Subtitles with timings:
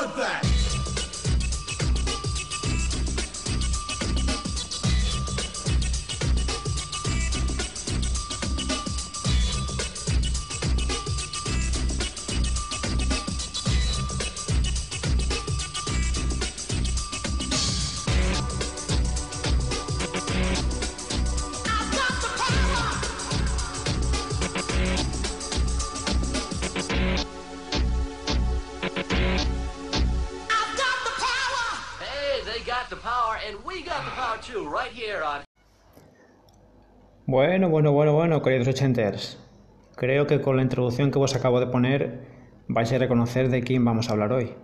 [0.00, 0.21] that.
[38.72, 39.38] 18 enters.
[39.96, 42.20] Creo que con la introducción que os acabo de poner
[42.68, 44.54] vais a reconocer de quién vamos a hablar hoy.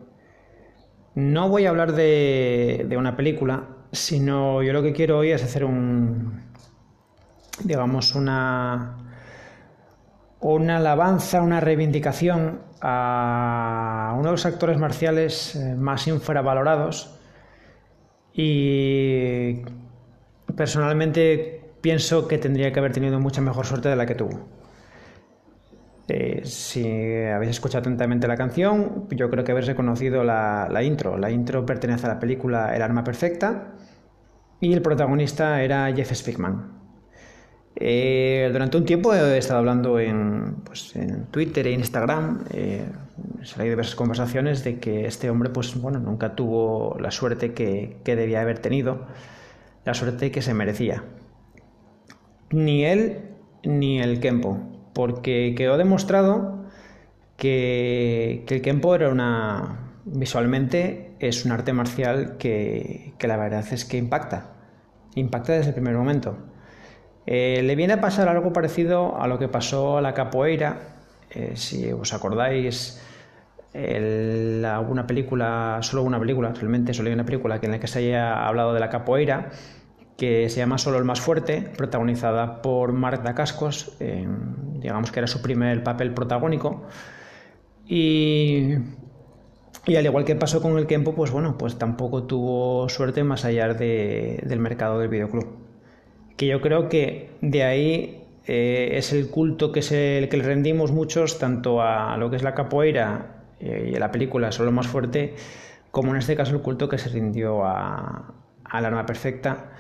[1.15, 5.43] No voy a hablar de, de una película, sino yo lo que quiero hoy es
[5.43, 6.45] hacer un,
[7.65, 8.97] digamos, una,
[10.41, 17.19] una alabanza, una reivindicación a uno de los actores marciales eh, más infravalorados
[18.33, 19.63] y
[20.57, 24.49] personalmente pienso que tendría que haber tenido mucha mejor suerte de la que tuvo.
[26.09, 26.87] Eh, si
[27.27, 31.19] habéis escuchado atentamente la canción, yo creo que habéis reconocido la, intro.
[31.19, 33.75] La intro pertenece a la película El arma perfecta
[34.61, 36.79] y el protagonista era Jeff Spickman.
[37.77, 42.87] Eh, durante un tiempo he estado hablando en, pues, en Twitter e Instagram, eh,
[43.45, 48.17] salí diversas conversaciones de que este hombre pues, bueno, nunca tuvo la suerte que, que
[48.17, 49.07] debía haber tenido,
[49.85, 51.05] la suerte que se merecía
[52.51, 53.29] ni él
[53.65, 54.59] ni el Kempo,
[54.95, 56.65] porque quedó demostrado
[57.37, 59.93] que, el Kempo era una.
[60.05, 64.55] visualmente es un arte marcial que, la verdad es que impacta,
[65.15, 66.37] impacta desde el primer momento.
[67.27, 70.97] Eh, le viene a pasar algo parecido a lo que pasó a la capoeira,
[71.31, 73.03] eh, si os acordáis.
[73.75, 78.47] una película, solo una película, realmente solo hay una película en la que se haya
[78.47, 79.51] hablado de la capoeira,
[80.19, 85.41] que se llama Solo el más fuerte, protagonizada por Marta Cascos, digamos que era su
[85.41, 86.83] primer papel protagónico.
[87.87, 88.75] Y,
[89.87, 93.73] al igual que pasó con el tiempo, pues bueno, pues tampoco tuvo suerte más allá
[93.75, 95.47] del mercado del videoclub.
[96.37, 100.43] Que yo creo que de ahí eh, es el culto que, es el que le
[100.43, 104.71] rendimos muchos, tanto a lo que es la capoeira eh, y a la película Solo
[104.71, 105.37] el más fuerte,
[105.93, 108.35] como en este caso el culto que se rindió a,
[108.65, 109.71] al arma perfecta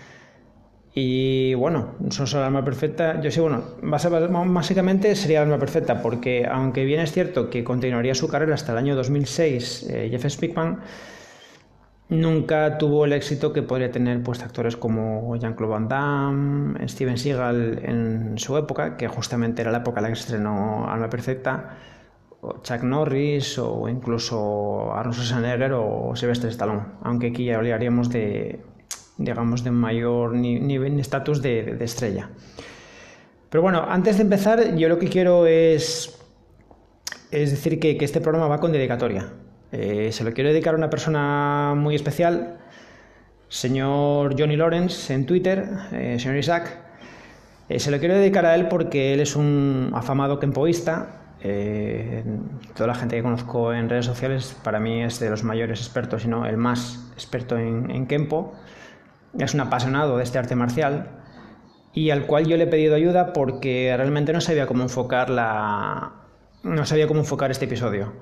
[1.00, 3.20] y bueno, son solo alma perfecta.
[3.20, 8.16] Yo sí, bueno, básicamente sería el alma perfecta, porque aunque bien es cierto que continuaría
[8.16, 10.80] su carrera hasta el año 2006, eh, Jeff Speakman
[12.08, 17.78] nunca tuvo el éxito que podría tener pues, actores como Jean-Claude Van Damme, Steven Seagal
[17.84, 21.76] en su época, que justamente era la época en la que estrenó Alma Perfecta,
[22.40, 28.64] o Chuck Norris, o incluso Arnold Schwarzenegger o Sylvester Stallone, aunque aquí ya hablaríamos de
[29.18, 32.30] digamos, de mayor nivel, estatus de, estrella.
[33.50, 36.18] Pero bueno, antes de empezar, yo lo que quiero es,
[37.30, 39.28] es decir que, este programa va con dedicatoria.
[39.72, 42.58] Eh, se lo quiero dedicar a una persona muy especial,
[43.48, 46.78] señor Johnny Lawrence en Twitter, eh, señor Isaac.
[47.68, 51.14] Eh, se lo quiero dedicar a él porque él es un afamado kempoísta.
[52.74, 56.22] toda la gente que conozco en redes sociales, para mí es de los mayores expertos,
[56.22, 58.54] si no el más experto en, en kempo
[59.38, 61.08] es un apasionado de este arte marcial
[61.92, 66.12] y al cual yo le he pedido ayuda porque realmente no sabía cómo enfocar la
[66.62, 68.12] no sabía cómo enfocar este episodio.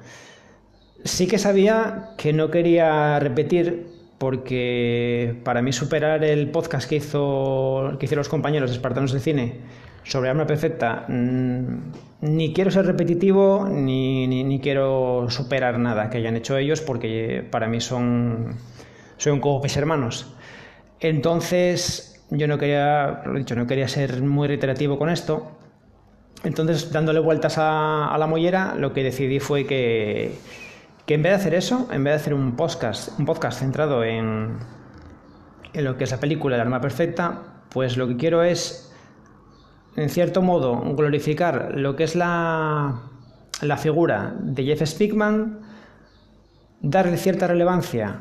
[1.04, 3.86] Sí que sabía que no quería repetir
[4.18, 9.20] porque para mí superar el podcast que hizo que hicieron los compañeros de Espartanos de
[9.20, 9.60] Cine
[10.04, 11.92] sobre Arma Perfecta mm,
[12.22, 17.66] ni quiero ser repetitivo ni, ni, quiero superar nada que hayan hecho ellos porque para
[17.68, 18.56] mí son
[19.18, 20.35] son como mis hermanos.
[21.00, 25.52] Entonces, yo no quería, lo dicho, no quería ser muy reiterativo con esto.
[26.44, 30.38] Entonces, dándole vueltas a, la mollera, lo que decidí fue que,
[31.06, 34.58] en vez de hacer eso, en vez de hacer un podcast, un podcast centrado en,
[35.72, 38.92] en lo que es la película El arma perfecta, pues lo que quiero es,
[39.96, 43.02] en cierto modo, glorificar lo que es la,
[43.62, 45.60] la figura de Jeff Spickman,
[46.80, 48.20] darle cierta relevancia,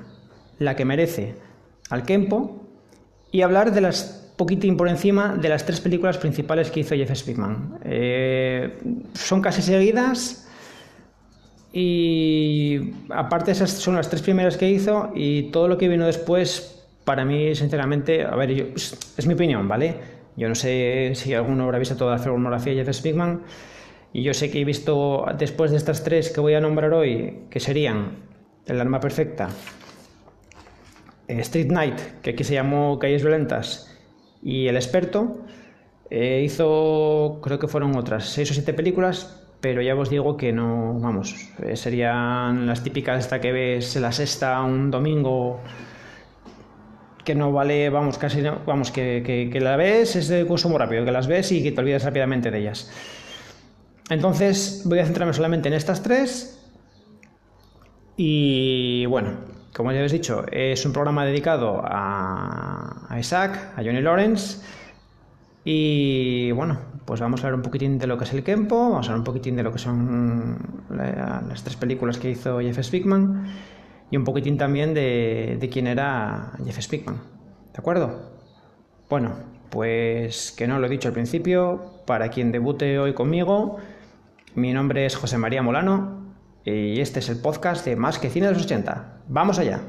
[0.59, 1.35] la que merece,
[1.89, 2.64] al Kempo,
[3.35, 7.13] y hablar de las poquitín por encima de las tres películas principales que hizo Jeff
[7.13, 7.79] Speakman.
[7.83, 8.77] Eh,
[9.13, 10.47] son casi seguidas
[11.73, 16.81] y aparte esas son las tres primeras que hizo y todo lo que vino después
[17.03, 19.95] para mí sinceramente, a ver, es, mi opinión, ¿vale?
[20.37, 23.41] Yo no sé si alguno habrá visto toda la filmografía de Jeff Speakman.
[24.13, 27.41] Y yo sé que he visto después de estas tres que voy a nombrar hoy,
[27.49, 28.23] que serían
[28.65, 29.49] El arma perfecta,
[31.27, 33.91] Street Night, que aquí se llamó Calles Violentas,
[34.41, 35.45] y El experto,
[36.09, 40.53] eh, hizo, creo que fueron otras seis o siete películas, pero ya os digo que
[40.53, 45.61] no, vamos, eh, serían las típicas esta que ves la sexta un domingo
[47.23, 51.03] que no vale, vamos, casi no, vamos, que, que, la ves es de consumo rápido,
[51.03, 52.91] que las ves y que te olvidas rápidamente de ellas.
[54.11, 56.63] Entonces voy a centrarme solamente en estas tres
[58.15, 59.31] y bueno,
[59.75, 64.61] como ya habéis dicho, es un programa dedicado a, Isaac, a Johnny Lawrence
[65.65, 69.07] y bueno, pues vamos a ver un poquitín de lo que es el Kempo, vamos
[69.09, 73.47] a ver un poquitín de lo que son las tres películas que hizo Jeff Speakman
[74.09, 77.17] y un poquitín también de, de quién era Jeff Speakman.
[77.17, 78.31] ¿De acuerdo?
[79.09, 79.33] Bueno,
[79.69, 83.77] pues que no lo he dicho al principio, para quien debute hoy conmigo,
[84.53, 86.33] mi nombre es José María Molano
[86.63, 89.14] y este es el podcast de Más que Cine de los 80.
[89.27, 89.81] ¡Vamos allá!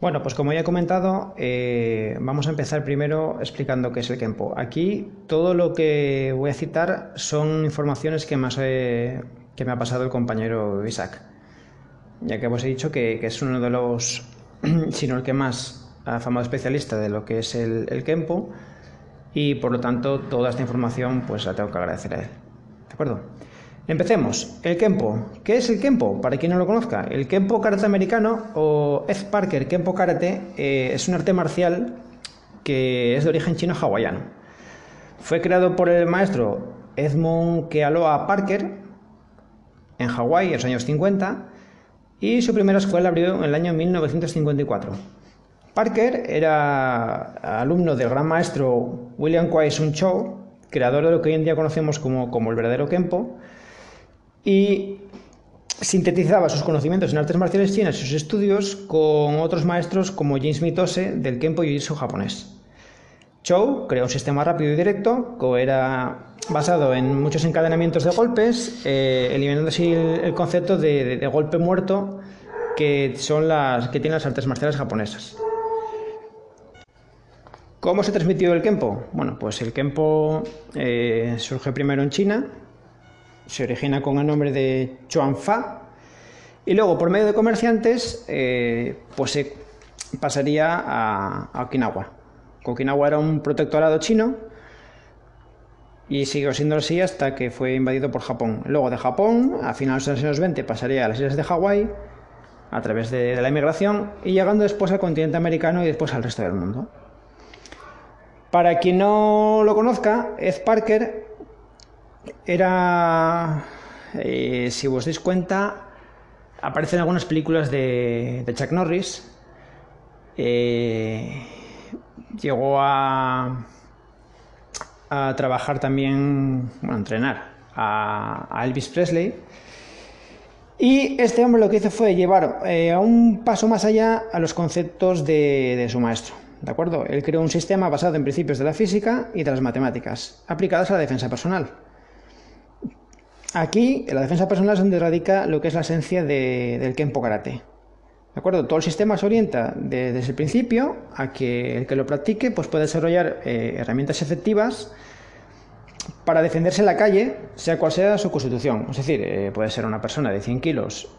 [0.00, 4.18] Bueno, pues como ya he comentado, eh, vamos a empezar primero explicando qué es el
[4.18, 4.52] Kempo.
[4.56, 9.22] Aquí todo lo que voy a citar son informaciones que,
[9.54, 11.22] que me ha pasado el compañero Isaac,
[12.20, 14.26] ya que os he dicho que, es uno de los,
[14.90, 18.26] sino el que más afamado especialista de lo que es el, el
[19.34, 22.28] y por lo tanto toda esta información pues la tengo que agradecer a él.
[22.88, 23.20] ¿De acuerdo?
[23.88, 24.60] Empecemos.
[24.62, 25.26] El Kempo.
[25.42, 26.20] ¿Qué es el Kempo?
[26.20, 30.90] Para quien no lo conozca, el Kempo Karate americano o Ed Parker Kempo Karate eh,
[30.94, 31.96] es un arte marcial
[32.62, 34.20] que es de origen chino-hawaiano.
[35.18, 38.70] Fue creado por el maestro Edmund Kealoha Parker
[39.98, 41.48] en Hawái en los años 50
[42.20, 44.92] y su primera escuela abrió en el año 1954.
[45.74, 50.38] Parker era alumno del gran maestro William Kwai Sun Cho,
[50.70, 53.38] creador de lo que hoy en día conocemos como, como el verdadero Kempo,
[54.44, 54.98] y
[55.80, 60.62] sintetizaba sus conocimientos en artes marciales chinas y sus estudios con otros maestros como James
[60.62, 62.52] Mitose del Kenpo Jiu-Jitsu japonés.
[63.42, 68.82] Chou creó un sistema rápido y directo que era basado en muchos encadenamientos de golpes,
[68.84, 72.20] eh, eliminando así el, concepto de, golpe muerto
[72.76, 75.36] que son las que tienen las artes marciales japonesas.
[77.80, 79.04] ¿Cómo se transmitió el Kenpo?
[79.12, 80.44] Bueno, pues el Kenpo
[80.76, 82.46] eh, surge primero en China,
[83.46, 85.82] se origina con el nombre de Chuanfa
[86.64, 89.54] y luego por medio de comerciantes eh, pues se
[90.20, 92.10] pasaría a, Okinawa.
[92.64, 94.36] Okinawa era un protectorado chino
[96.08, 98.62] y siguió siendo así hasta que fue invadido por Japón.
[98.66, 101.90] Luego de Japón, a finales de los años 20, pasaría a las islas de Hawái
[102.70, 106.22] a través de, de la inmigración y llegando después al continente americano y después al
[106.22, 106.88] resto del mundo.
[108.52, 111.31] Para quien no lo conozca, Ed Parker
[112.46, 113.64] era,
[114.14, 115.88] eh, si os dais cuenta,
[116.60, 119.28] aparecen algunas películas de, Chuck Norris.
[120.36, 121.46] Eh,
[122.40, 123.66] llegó a,
[125.10, 129.34] a trabajar también, bueno, a entrenar a, Elvis Presley.
[130.78, 134.40] Y este hombre lo que hizo fue llevar eh, a un paso más allá a
[134.40, 136.34] los conceptos de, de, su maestro.
[136.60, 137.04] ¿De acuerdo?
[137.06, 140.90] Él creó un sistema basado en principios de la física y de las matemáticas, aplicadas
[140.90, 141.70] a la defensa personal.
[143.54, 147.50] Aquí, la defensa personal es donde radica lo que es la esencia del Kenpo Karate.
[147.50, 148.66] ¿De acuerdo?
[148.66, 152.66] Todo el sistema se orienta desde el principio a que el que lo practique pues,
[152.68, 154.94] pueda desarrollar eh, herramientas efectivas
[156.24, 158.86] para defenderse en la calle, sea cual sea su constitución.
[158.90, 161.10] Es decir, eh, puede ser una persona de 100 kilos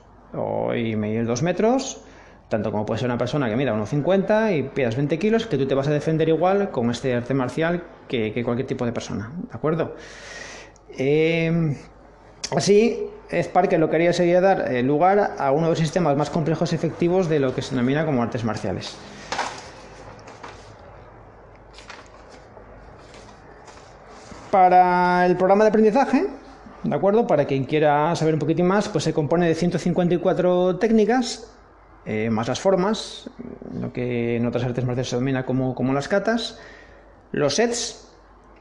[0.75, 2.01] y medir 2 metros,
[2.49, 5.67] tanto como puede ser una persona que mida 1,50 y pidas 20 kilos, que tú
[5.67, 9.31] te vas a defender igual con este arte marcial que, que cualquier tipo de persona.
[9.35, 9.95] ¿De acuerdo?
[10.97, 11.75] Eh,
[12.55, 16.71] Así, Spark lo quería seguir dar eh, lugar a uno de los sistemas más complejos
[16.71, 18.95] y efectivos de lo que se denomina como artes marciales.
[24.51, 26.27] Para el programa de aprendizaje,
[26.83, 27.25] ¿de acuerdo?
[27.25, 31.51] Para quien quiera saber un poquitín más, pues se compone de 154 técnicas,
[32.05, 33.31] eh, más las formas,
[33.73, 36.59] lo que en otras artes marciales se denomina como, como las catas,
[37.31, 38.12] los sets,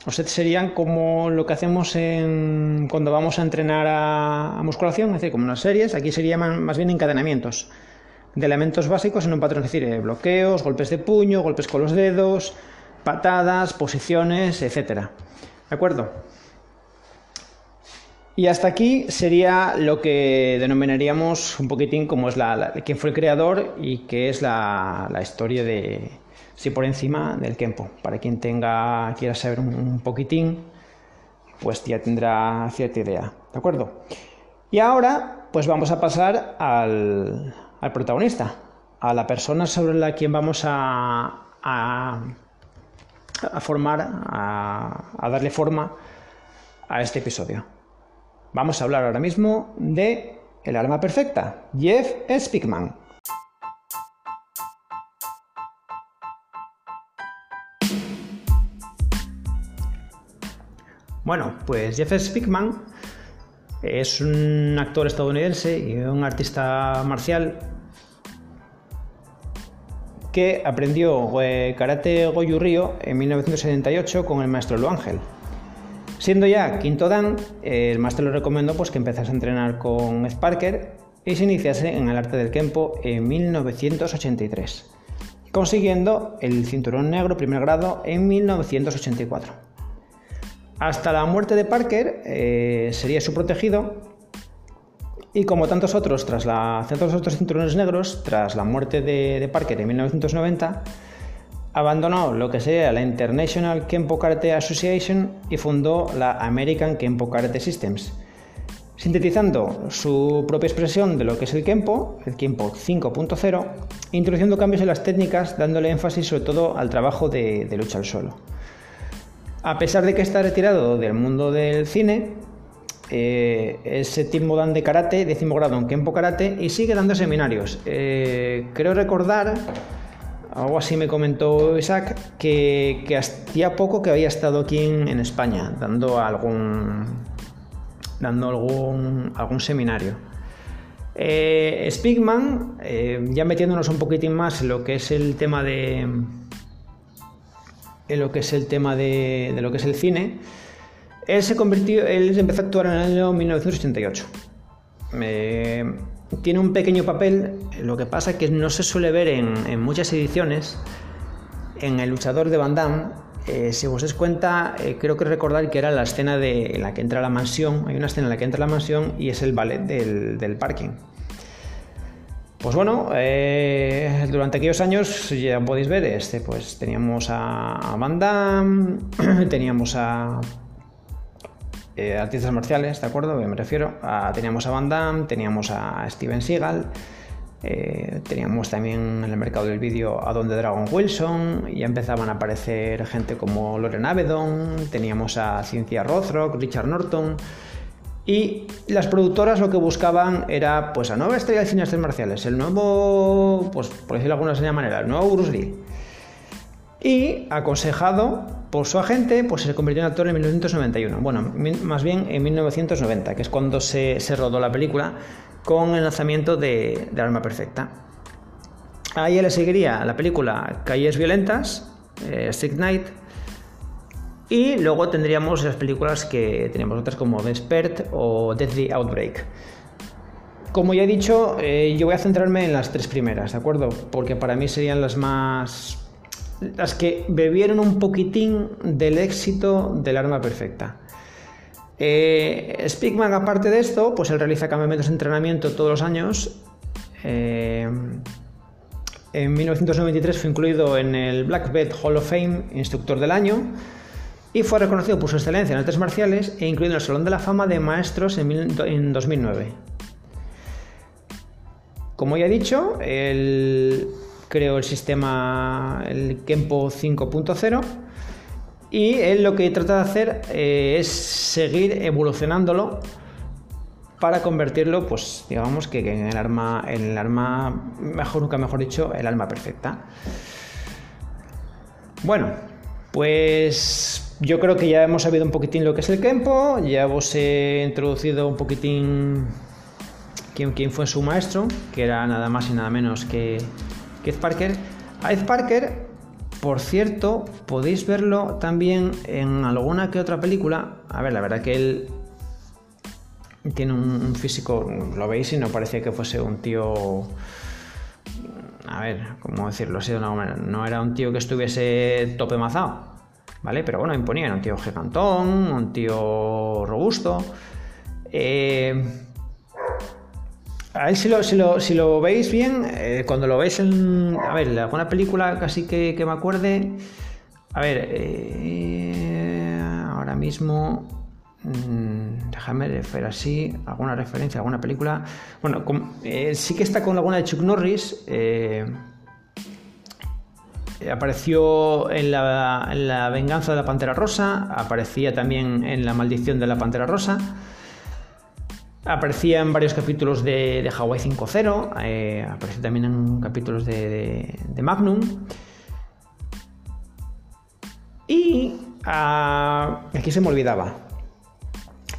[0.04, 5.30] los sets serían como lo que hacemos cuando vamos a entrenar a, musculación, es decir,
[5.30, 5.94] como unas series.
[5.94, 7.70] Aquí serían más bien encadenamientos
[8.34, 11.82] de elementos básicos en un patrón, es decir, eh, bloqueos, golpes de puño, golpes con
[11.82, 12.54] los dedos,
[13.04, 15.10] patadas, posiciones, etcétera.
[15.68, 16.10] ¿De acuerdo?
[18.34, 23.14] Y hasta aquí sería lo que denominaríamos un poquitín como es la, quién fue el
[23.14, 26.10] creador y qué es la historia de,
[26.70, 27.90] por encima del Kempo.
[28.02, 30.64] Para quien tenga, quiera saber un, poquitín,
[31.60, 34.04] pues ya tendrá cierta idea, ¿de acuerdo?
[34.70, 37.54] Y ahora, pues vamos a pasar al,
[37.92, 38.54] protagonista,
[39.00, 41.40] a la persona sobre la quien vamos a,
[43.60, 45.92] formar, a, a darle forma
[46.88, 47.64] a este episodio.
[48.52, 53.01] Vamos a hablar ahora mismo de el alma perfecta, Jeff Spickman.
[61.24, 62.82] Bueno, pues Jeff Spickman
[63.82, 67.58] es un actor estadounidense y un artista marcial
[70.32, 75.20] que aprendió eh, karate Goju Ryo en 1978 con el maestro Lu Ángel.
[76.18, 80.36] Siendo ya quinto dan, el maestro le recomendó pues, que empezase a entrenar con Ed
[80.38, 84.90] Parker y se iniciase en el arte del Kempo en 1983,
[85.52, 89.71] consiguiendo el cinturón negro primer grado en 1984.
[90.82, 94.02] Hasta la muerte de Parker eh, sería su protegido
[95.32, 99.80] y como tantos otros, tras la, otros cinturones negros, tras la muerte de, de Parker
[99.80, 100.82] en 1990,
[101.72, 107.60] abandonó lo que sería la International Kempo Karate Association y fundó la American Kempo Karate
[107.60, 108.12] Systems,
[108.96, 113.66] sintetizando su propia expresión de lo que es el Kempo, el Kempo 5.0,
[114.10, 118.36] introduciendo cambios en las técnicas, dándole énfasis sobre todo al trabajo de, lucha al suelo.
[119.62, 122.34] A pesar de que está retirado del mundo del cine,
[123.10, 127.78] eh, es séptimo dan de karate, décimo grado en Kempo Karate y sigue dando seminarios.
[127.86, 129.54] Eh, creo recordar
[130.54, 136.18] algo así me comentó Isaac, que, hacía poco que había estado aquí en, España dando
[136.18, 137.06] algún,
[138.20, 140.14] dando algún, algún seminario.
[141.14, 146.06] Eh, Spigman, eh, ya metiéndonos un poquitín más en lo que es el tema de.
[148.12, 150.38] En lo que es el tema de, lo que es el cine,
[151.26, 152.06] él se convirtió.
[152.06, 154.26] él empezó a actuar en el año 1988
[156.40, 157.52] tiene un pequeño papel,
[157.82, 160.78] lo que pasa es que no se suele ver en, muchas ediciones.
[161.80, 163.06] En El luchador de Van Damme,
[163.48, 166.82] eh, si os dais cuenta, eh, creo que recordar que era la escena de, en
[166.82, 169.30] la que entra la mansión, hay una escena en la que entra la mansión y
[169.30, 170.90] es el ballet del, parking.
[172.62, 178.98] Pues bueno, eh, durante aquellos años ya podéis ver, este, pues teníamos a, Van Damme,
[179.50, 180.40] teníamos a
[181.96, 183.34] eh, artistas marciales, ¿de acuerdo?
[183.34, 183.94] Me refiero.
[184.32, 186.86] Teníamos a Van Damme, teníamos a Steven Seagal,
[187.64, 192.34] eh, teníamos también en el mercado del vídeo a Donde Dragon Wilson, ya empezaban a
[192.34, 197.36] aparecer gente como Loren Avedon, teníamos a Cynthia Rothrock, Richard Norton.
[198.24, 202.56] Y las productoras lo que buscaban era pues a nueva estrella de cine marciales, el
[202.56, 205.74] nuevo, pues por decirlo de alguna manera, el nuevo Bruce Lee.
[207.02, 211.18] Y aconsejado por su agente, pues se convirtió en actor en 1991.
[211.20, 211.52] Bueno,
[211.82, 215.14] más bien en 1990, que es cuando se, rodó la película
[215.64, 217.90] con el lanzamiento de, Arma Perfecta.
[219.16, 221.92] Ahí le seguiría la película Calles Violentas,
[222.30, 223.08] eh, Night,
[224.52, 229.46] y luego tendríamos las películas que teníamos otras como Despert o Deadly Outbreak.
[230.72, 233.88] Como ya he dicho, eh, yo voy a centrarme en las tres primeras, ¿de acuerdo?
[234.10, 235.98] Porque para mí serían las más
[236.76, 240.98] las que bebieron un poquitín del éxito del arma perfecta.
[241.98, 242.86] Eh,
[243.32, 246.60] aparte de esto, pues él realiza campamentos de entrenamiento todos los años.
[247.24, 247.88] Eh,
[249.32, 253.62] en 1993 fue incluido en el Black Belt Hall of Fame, instructor del año,
[254.52, 257.30] y fue reconocido por su excelencia en artes marciales e incluido en el Salón de
[257.30, 259.72] la Fama de Maestros en, en 2009.
[262.16, 264.08] Como ya he dicho, el,
[264.48, 267.80] creó el sistema, el Kempo 5.0
[268.90, 273.00] y él lo que trata de hacer eh, es seguir evolucionándolo
[274.20, 279.12] para convertirlo, pues digamos que en el arma, en el arma, mejor nunca mejor dicho,
[279.14, 280.04] el alma perfecta.
[282.22, 282.52] Bueno,
[283.10, 287.06] pues yo creo que ya hemos sabido un poquitín lo que es el Kempo, ya
[287.06, 289.46] os he introducido un poquitín
[290.54, 293.58] quién, fue su maestro, que era nada más y nada menos que
[294.24, 294.72] Ed Parker.
[295.22, 296.06] A Ed Parker,
[296.60, 300.96] por cierto, podéis verlo también en alguna que otra película.
[301.08, 302.08] A ver, la verdad que él
[303.74, 307.22] tiene un físico, lo veis y no parece que fuese un tío...
[308.88, 310.56] A ver, ¿cómo decirlo así de una manera?
[310.56, 313.11] No era un tío que estuviese tope mazado,
[313.62, 313.84] ¿vale?
[313.84, 317.44] Pero bueno, imponía, era un tío gigantón, un tío robusto.
[318.30, 319.04] Eh,
[320.94, 324.36] a él si lo, si lo, veis bien, eh, cuando lo veis en...
[324.38, 326.92] A ver, alguna película casi que, me acuerde...
[327.74, 329.80] A ver, eh,
[330.12, 331.22] ahora mismo
[331.64, 335.24] Mm, déjame ver así, alguna referencia, alguna película.
[335.60, 335.84] Bueno,
[336.24, 338.24] eh, sí que está con alguna de Chuck Norris.
[341.02, 346.66] Eh, apareció en la, venganza de la Pantera Rosa, aparecía también en La maldición de
[346.66, 347.38] la Pantera Rosa,
[349.04, 355.20] aparecía en varios capítulos de, de Hawaii 5.0, eh, apareció también en capítulos de, Magnum.
[358.28, 360.94] Y ah, aquí se me olvidaba.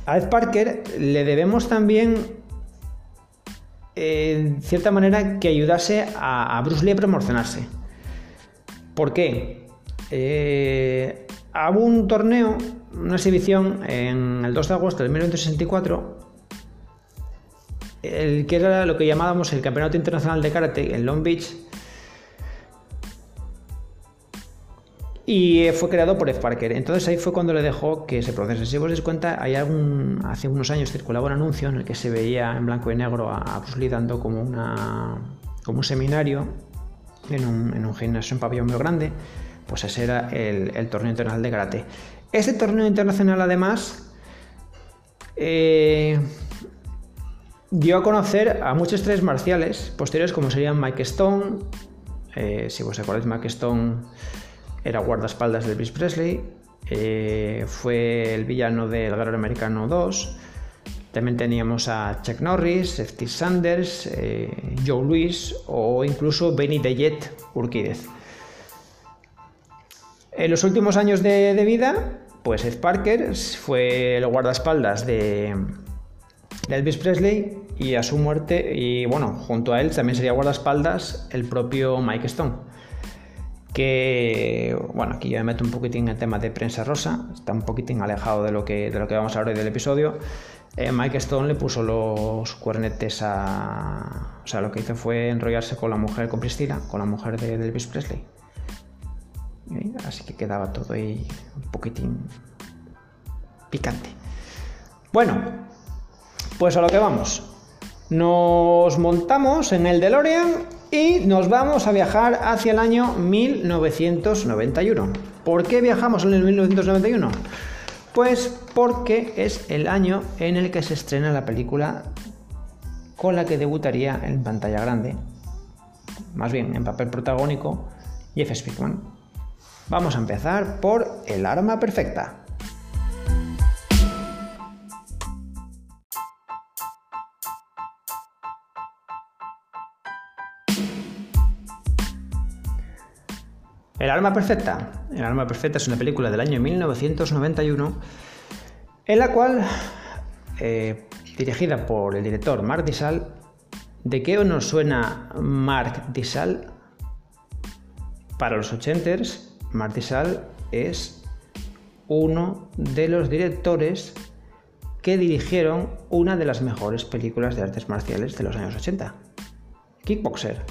[0.06, 2.18] A Ed Parker le debemos también,
[3.96, 7.66] en cierta manera, que ayudase a, a Bruce Lee a promocionarse.
[8.96, 9.68] ¿Por qué?
[10.12, 12.58] Eh, hubo un torneo,
[12.94, 16.20] una exhibición en el 2 de agosto de 1964,
[18.04, 21.56] el que era lo que llamábamos el Campeonato Internacional de Karate en Long Beach,
[25.26, 26.74] y fue creado por Ed Parker.
[26.74, 28.66] Entonces ahí fue cuando le dejó que se procese.
[28.66, 31.96] Si os dais cuenta, hay algún, hace unos años circulaba un anuncio en el que
[31.96, 35.16] se veía en blanco y negro a Bruce Lee dando como, una,
[35.64, 36.48] como un seminario
[37.30, 39.12] en un, en un gimnasio, un pabellón muy grande,
[39.68, 41.86] pues ese era el, torneo internacional de karate.
[42.32, 44.12] Este torneo internacional además
[45.36, 46.20] eh,
[47.72, 51.60] dio a conocer a muchos tres marciales posteriores como serían Mike Stone,
[52.36, 53.96] eh, si vos acordáis Mike Stone
[54.84, 56.42] era guardaespaldas de Elvis Presley,
[56.90, 60.38] eh, fue el villano del Guerrero Americano 2,
[61.14, 64.50] también teníamos a Chuck Norris, Steve Sanders, eh,
[64.86, 68.08] Joe Louis o incluso Benny the Jet Urquídez.
[70.32, 75.56] En los últimos años de, vida, pues Ed Parker fue el guardaespaldas de,
[76.68, 81.46] Elvis Presley y a su muerte, y bueno, junto a él también sería guardaespaldas el
[81.46, 82.54] propio Mike Stone.
[83.72, 87.54] Que, bueno, aquí yo me meto un poquitín en el tema de prensa rosa, está
[87.54, 90.18] un poquitín alejado de lo que, de lo que vamos a hablar hoy del episodio,
[90.76, 94.40] eh, Mike Stone le puso los cuernetes a...
[94.44, 97.40] O sea, lo que hizo fue enrollarse con la mujer, con Priscilla, con la mujer
[97.40, 98.26] de Elvis Presley.
[100.06, 102.20] Así que quedaba todo ahí un poquitín
[103.70, 104.10] picante.
[105.12, 105.42] Bueno,
[106.58, 107.44] pues a lo que vamos.
[108.10, 115.14] Nos montamos en el DeLorean y nos vamos a viajar hacia el año 1991.
[115.44, 117.32] ¿Por qué viajamos en el 1991?
[118.14, 122.04] Pues porque es el año en el que se estrena la película
[123.16, 125.16] con la que debutaría en pantalla grande,
[126.36, 127.88] más bien en papel protagónico,
[128.36, 129.02] Jeff Speakman.
[129.88, 132.43] Vamos a empezar por El arma perfecta.
[144.04, 145.06] El arma perfecta.
[145.16, 148.02] El arma perfecta es una película del año 1991
[149.06, 149.66] en la cual,
[150.60, 153.34] eh, dirigida por el director Mark Dissal,
[154.04, 156.74] ¿de qué nos suena Mark Dissal?
[158.38, 161.24] Para los ochenters, Mark Dissal es
[162.10, 164.16] uno de los directores
[165.02, 169.16] que dirigieron una de las mejores películas de artes marciales de los años 80,
[170.04, 170.62] Kickboxer.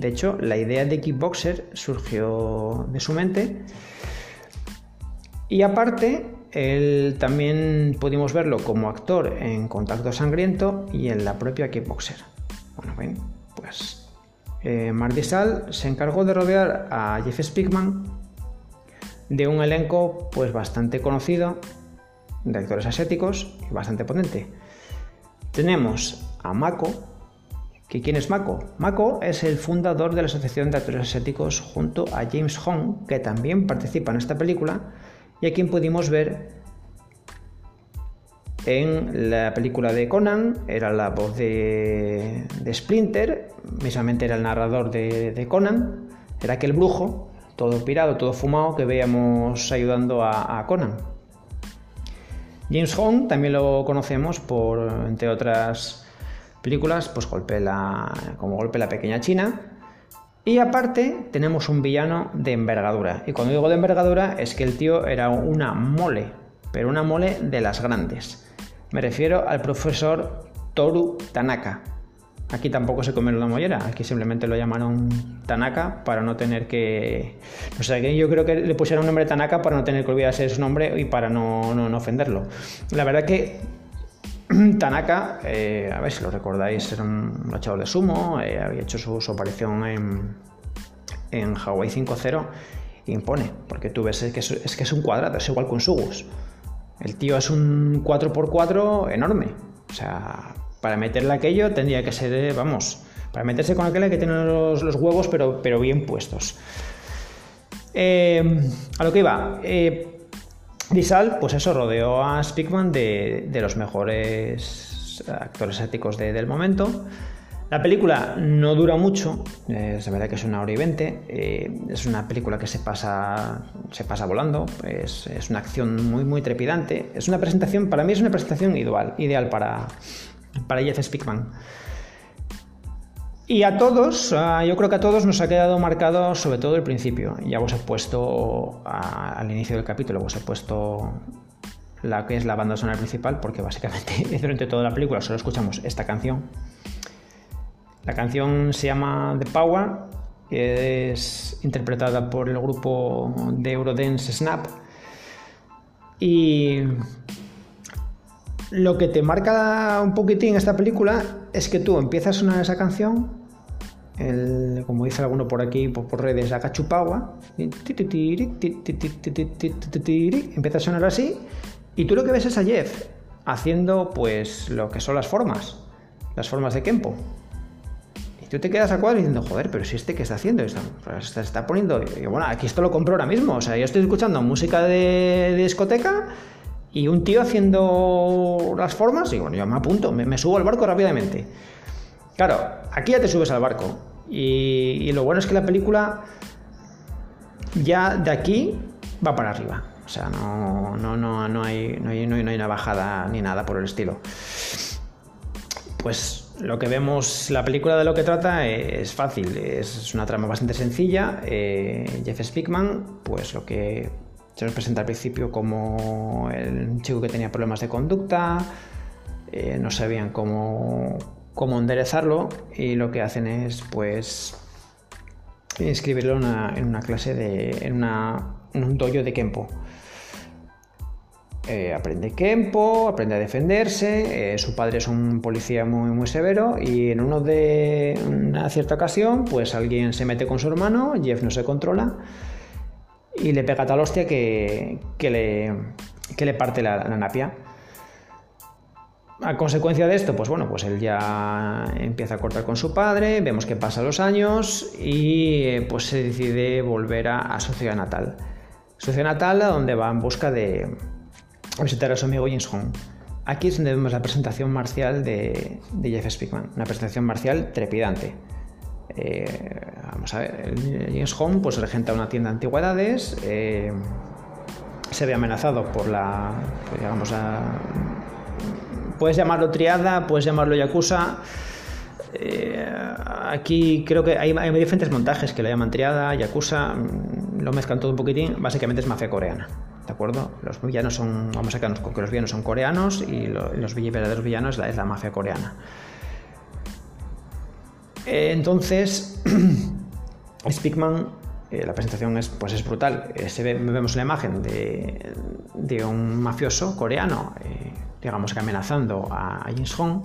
[0.00, 3.60] De hecho, la idea de Kickboxer surgió de su mente.
[5.50, 11.70] Y aparte, él también pudimos verlo como actor en Contacto Sangriento y en la propia
[11.70, 12.16] Kickboxer.
[12.76, 13.18] Bueno, bien,
[13.54, 14.08] pues
[14.62, 18.06] eh, Mardisal se encargó de rodear a Jeff Speakman
[19.28, 21.58] de un elenco pues bastante conocido
[22.44, 24.50] de actores asiáticos y bastante potente.
[25.52, 27.09] Tenemos a Mako,
[27.98, 28.60] quién es Mako?
[28.78, 33.18] Mako es el fundador de la Asociación de Actores Asiáticos junto a James Hong, que
[33.18, 34.92] también participa en esta película
[35.40, 36.60] y a quien pudimos ver
[38.66, 43.48] en la película de Conan, era la voz de, Splinter,
[43.82, 49.72] mismamente era el narrador de, Conan, era aquel brujo, todo pirado, todo fumado, que veíamos
[49.72, 50.96] ayudando a, a Conan.
[52.70, 55.99] James Hong también lo conocemos por, entre otras
[56.62, 57.62] películas, pues golpe
[58.36, 59.60] como Golpe la Pequeña China.
[60.44, 63.22] Y aparte tenemos un villano de envergadura.
[63.26, 66.32] Y cuando digo de envergadura es que el tío era una mole,
[66.72, 68.46] pero una mole de las grandes.
[68.90, 71.82] Me refiero al profesor Toru Tanaka.
[72.52, 75.08] Aquí tampoco se comió la mollera, aquí simplemente lo llamaron
[75.46, 77.38] Tanaka para no tener que...
[77.78, 80.10] O sea, que yo creo que le pusieron un nombre Tanaka para no tener que
[80.10, 82.48] olvidarse de su nombre y para no, no ofenderlo.
[82.90, 83.60] La verdad que
[84.78, 88.98] Tanaka, eh, a ver si lo recordáis, era un luchador de sumo, eh, había hecho
[88.98, 90.36] su, aparición en,
[91.30, 92.46] en Hawaii 5-0
[93.06, 96.26] impone, porque tú ves que es, que es un cuadrado, es igual con Sugus.
[97.00, 99.48] El tío es un 4x4 enorme.
[99.88, 104.18] O sea, para meterle aquello tendría que ser, vamos, para meterse con aquello hay que
[104.18, 106.58] tener los, los huevos pero, pero bien puestos.
[107.94, 108.60] Eh,
[108.98, 109.60] a lo que iba.
[110.90, 117.06] Disal, pues eso, rodeó a Spickman de, de los mejores actores éticos de, del momento.
[117.70, 122.04] La película no dura mucho, es verdad que es una hora y veinte, eh, es
[122.04, 127.12] una película que se pasa, se pasa volando, es, es, una acción muy, muy trepidante,
[127.14, 129.86] es una presentación, para mí es una presentación ideal, ideal para,
[130.66, 131.52] para Jeff Spickman.
[133.50, 136.84] Y a todos, yo creo que a todos nos ha quedado marcado sobre todo el
[136.84, 137.34] principio.
[137.44, 141.14] Ya os he puesto a, al inicio del capítulo, os he puesto
[142.04, 145.80] la que es la banda sonora principal, porque básicamente durante toda la película solo escuchamos
[145.82, 146.44] esta canción.
[148.04, 149.90] La canción se llama The Power,
[150.48, 154.64] es interpretada por el grupo de Eurodance Snap.
[156.20, 156.84] Y
[158.70, 162.78] lo que te marca un poquitín esta película es que tú empiezas a sonar esa
[162.78, 163.39] canción,
[164.86, 167.34] como dice alguno por aquí, por, por redes, la cachupagua,
[170.56, 171.38] empieza a sonar así,
[171.96, 173.06] y tú lo que ves es a Jeff
[173.44, 175.78] haciendo pues lo que son las formas,
[176.36, 177.14] las formas de Kempo.
[178.42, 181.40] Y tú te quedas a cuadro diciendo, joder, pero si este que está haciendo, está,
[181.40, 184.82] está, poniendo, bueno, aquí esto lo compro ahora mismo, o sea, yo estoy escuchando música
[184.82, 186.28] de, de discoteca
[186.92, 190.86] y un tío haciendo las formas, y bueno, yo me apunto, me, subo al barco
[190.86, 191.46] rápidamente.
[192.36, 192.58] Claro,
[192.90, 194.09] aquí ya te subes al barco.
[194.28, 196.22] Y, lo bueno es que la película
[197.82, 198.78] ya de aquí
[199.26, 199.84] va para arriba.
[200.04, 203.64] O sea, no, no, no, no, hay, no, hay, no, hay, una bajada ni nada
[203.64, 204.20] por el estilo.
[205.98, 210.46] Pues lo que vemos, la película de lo que trata es fácil, es una trama
[210.46, 211.40] bastante sencilla.
[211.44, 214.10] Eh, Jeff Spickman, pues lo que
[214.54, 218.58] se nos presenta al principio como el chico que tenía problemas de conducta,
[219.52, 221.18] eh, no sabían cómo,
[221.54, 224.56] cómo enderezarlo y lo que hacen es pues
[225.78, 229.68] inscribirlo en una, clase de en, una, en, un dojo de Kempo.
[231.68, 236.76] Eh, aprende Kempo, aprende a defenderse, eh, su padre es un policía muy, muy severo
[236.80, 241.42] y en uno de una cierta ocasión pues alguien se mete con su hermano, Jeff
[241.42, 242.16] no se controla
[243.36, 247.52] y le pega tal hostia que, que le parte la, la, napia.
[249.42, 253.40] A consecuencia de esto, pues bueno, pues él ya empieza a cortar con su padre,
[253.40, 258.36] vemos que pasan los años y pues se decide volver a, a su ciudad natal.
[258.98, 260.94] Su ciudad natal donde va en busca de
[261.82, 262.92] visitar a su amigo James Hong.
[263.46, 268.34] Aquí es donde vemos la presentación marcial de, Jeff Spickman, una presentación marcial trepidante.
[269.16, 269.80] Eh,
[270.12, 270.74] vamos a ver,
[271.08, 273.92] James Home pues regenta una tienda de antigüedades, eh,
[275.10, 276.52] se ve amenazado por la,
[276.96, 277.60] digamos, a,
[279.20, 281.36] puedes llamarlo triada, puedes llamarlo yakuza.
[282.32, 282.88] Eh,
[283.26, 288.10] aquí creo que hay, diferentes montajes que lo llaman triada, yakuza, mm, lo mezclan todo
[288.10, 289.68] un poquitín, básicamente es mafia coreana.
[290.06, 290.50] ¿De acuerdo?
[290.62, 293.94] Los villanos son, vamos a quedarnos con que los villanos son coreanos y lo, los
[293.94, 295.74] verdaderos villanos es la, la mafia coreana.
[298.26, 299.42] Eh, entonces,
[300.70, 301.26] Spickman,
[301.70, 303.32] eh, la presentación es, pues es brutal.
[303.34, 309.58] Eh, se ve, vemos una imagen de, un mafioso coreano, eh, digamos que amenazando a,
[309.58, 310.22] a James Hong.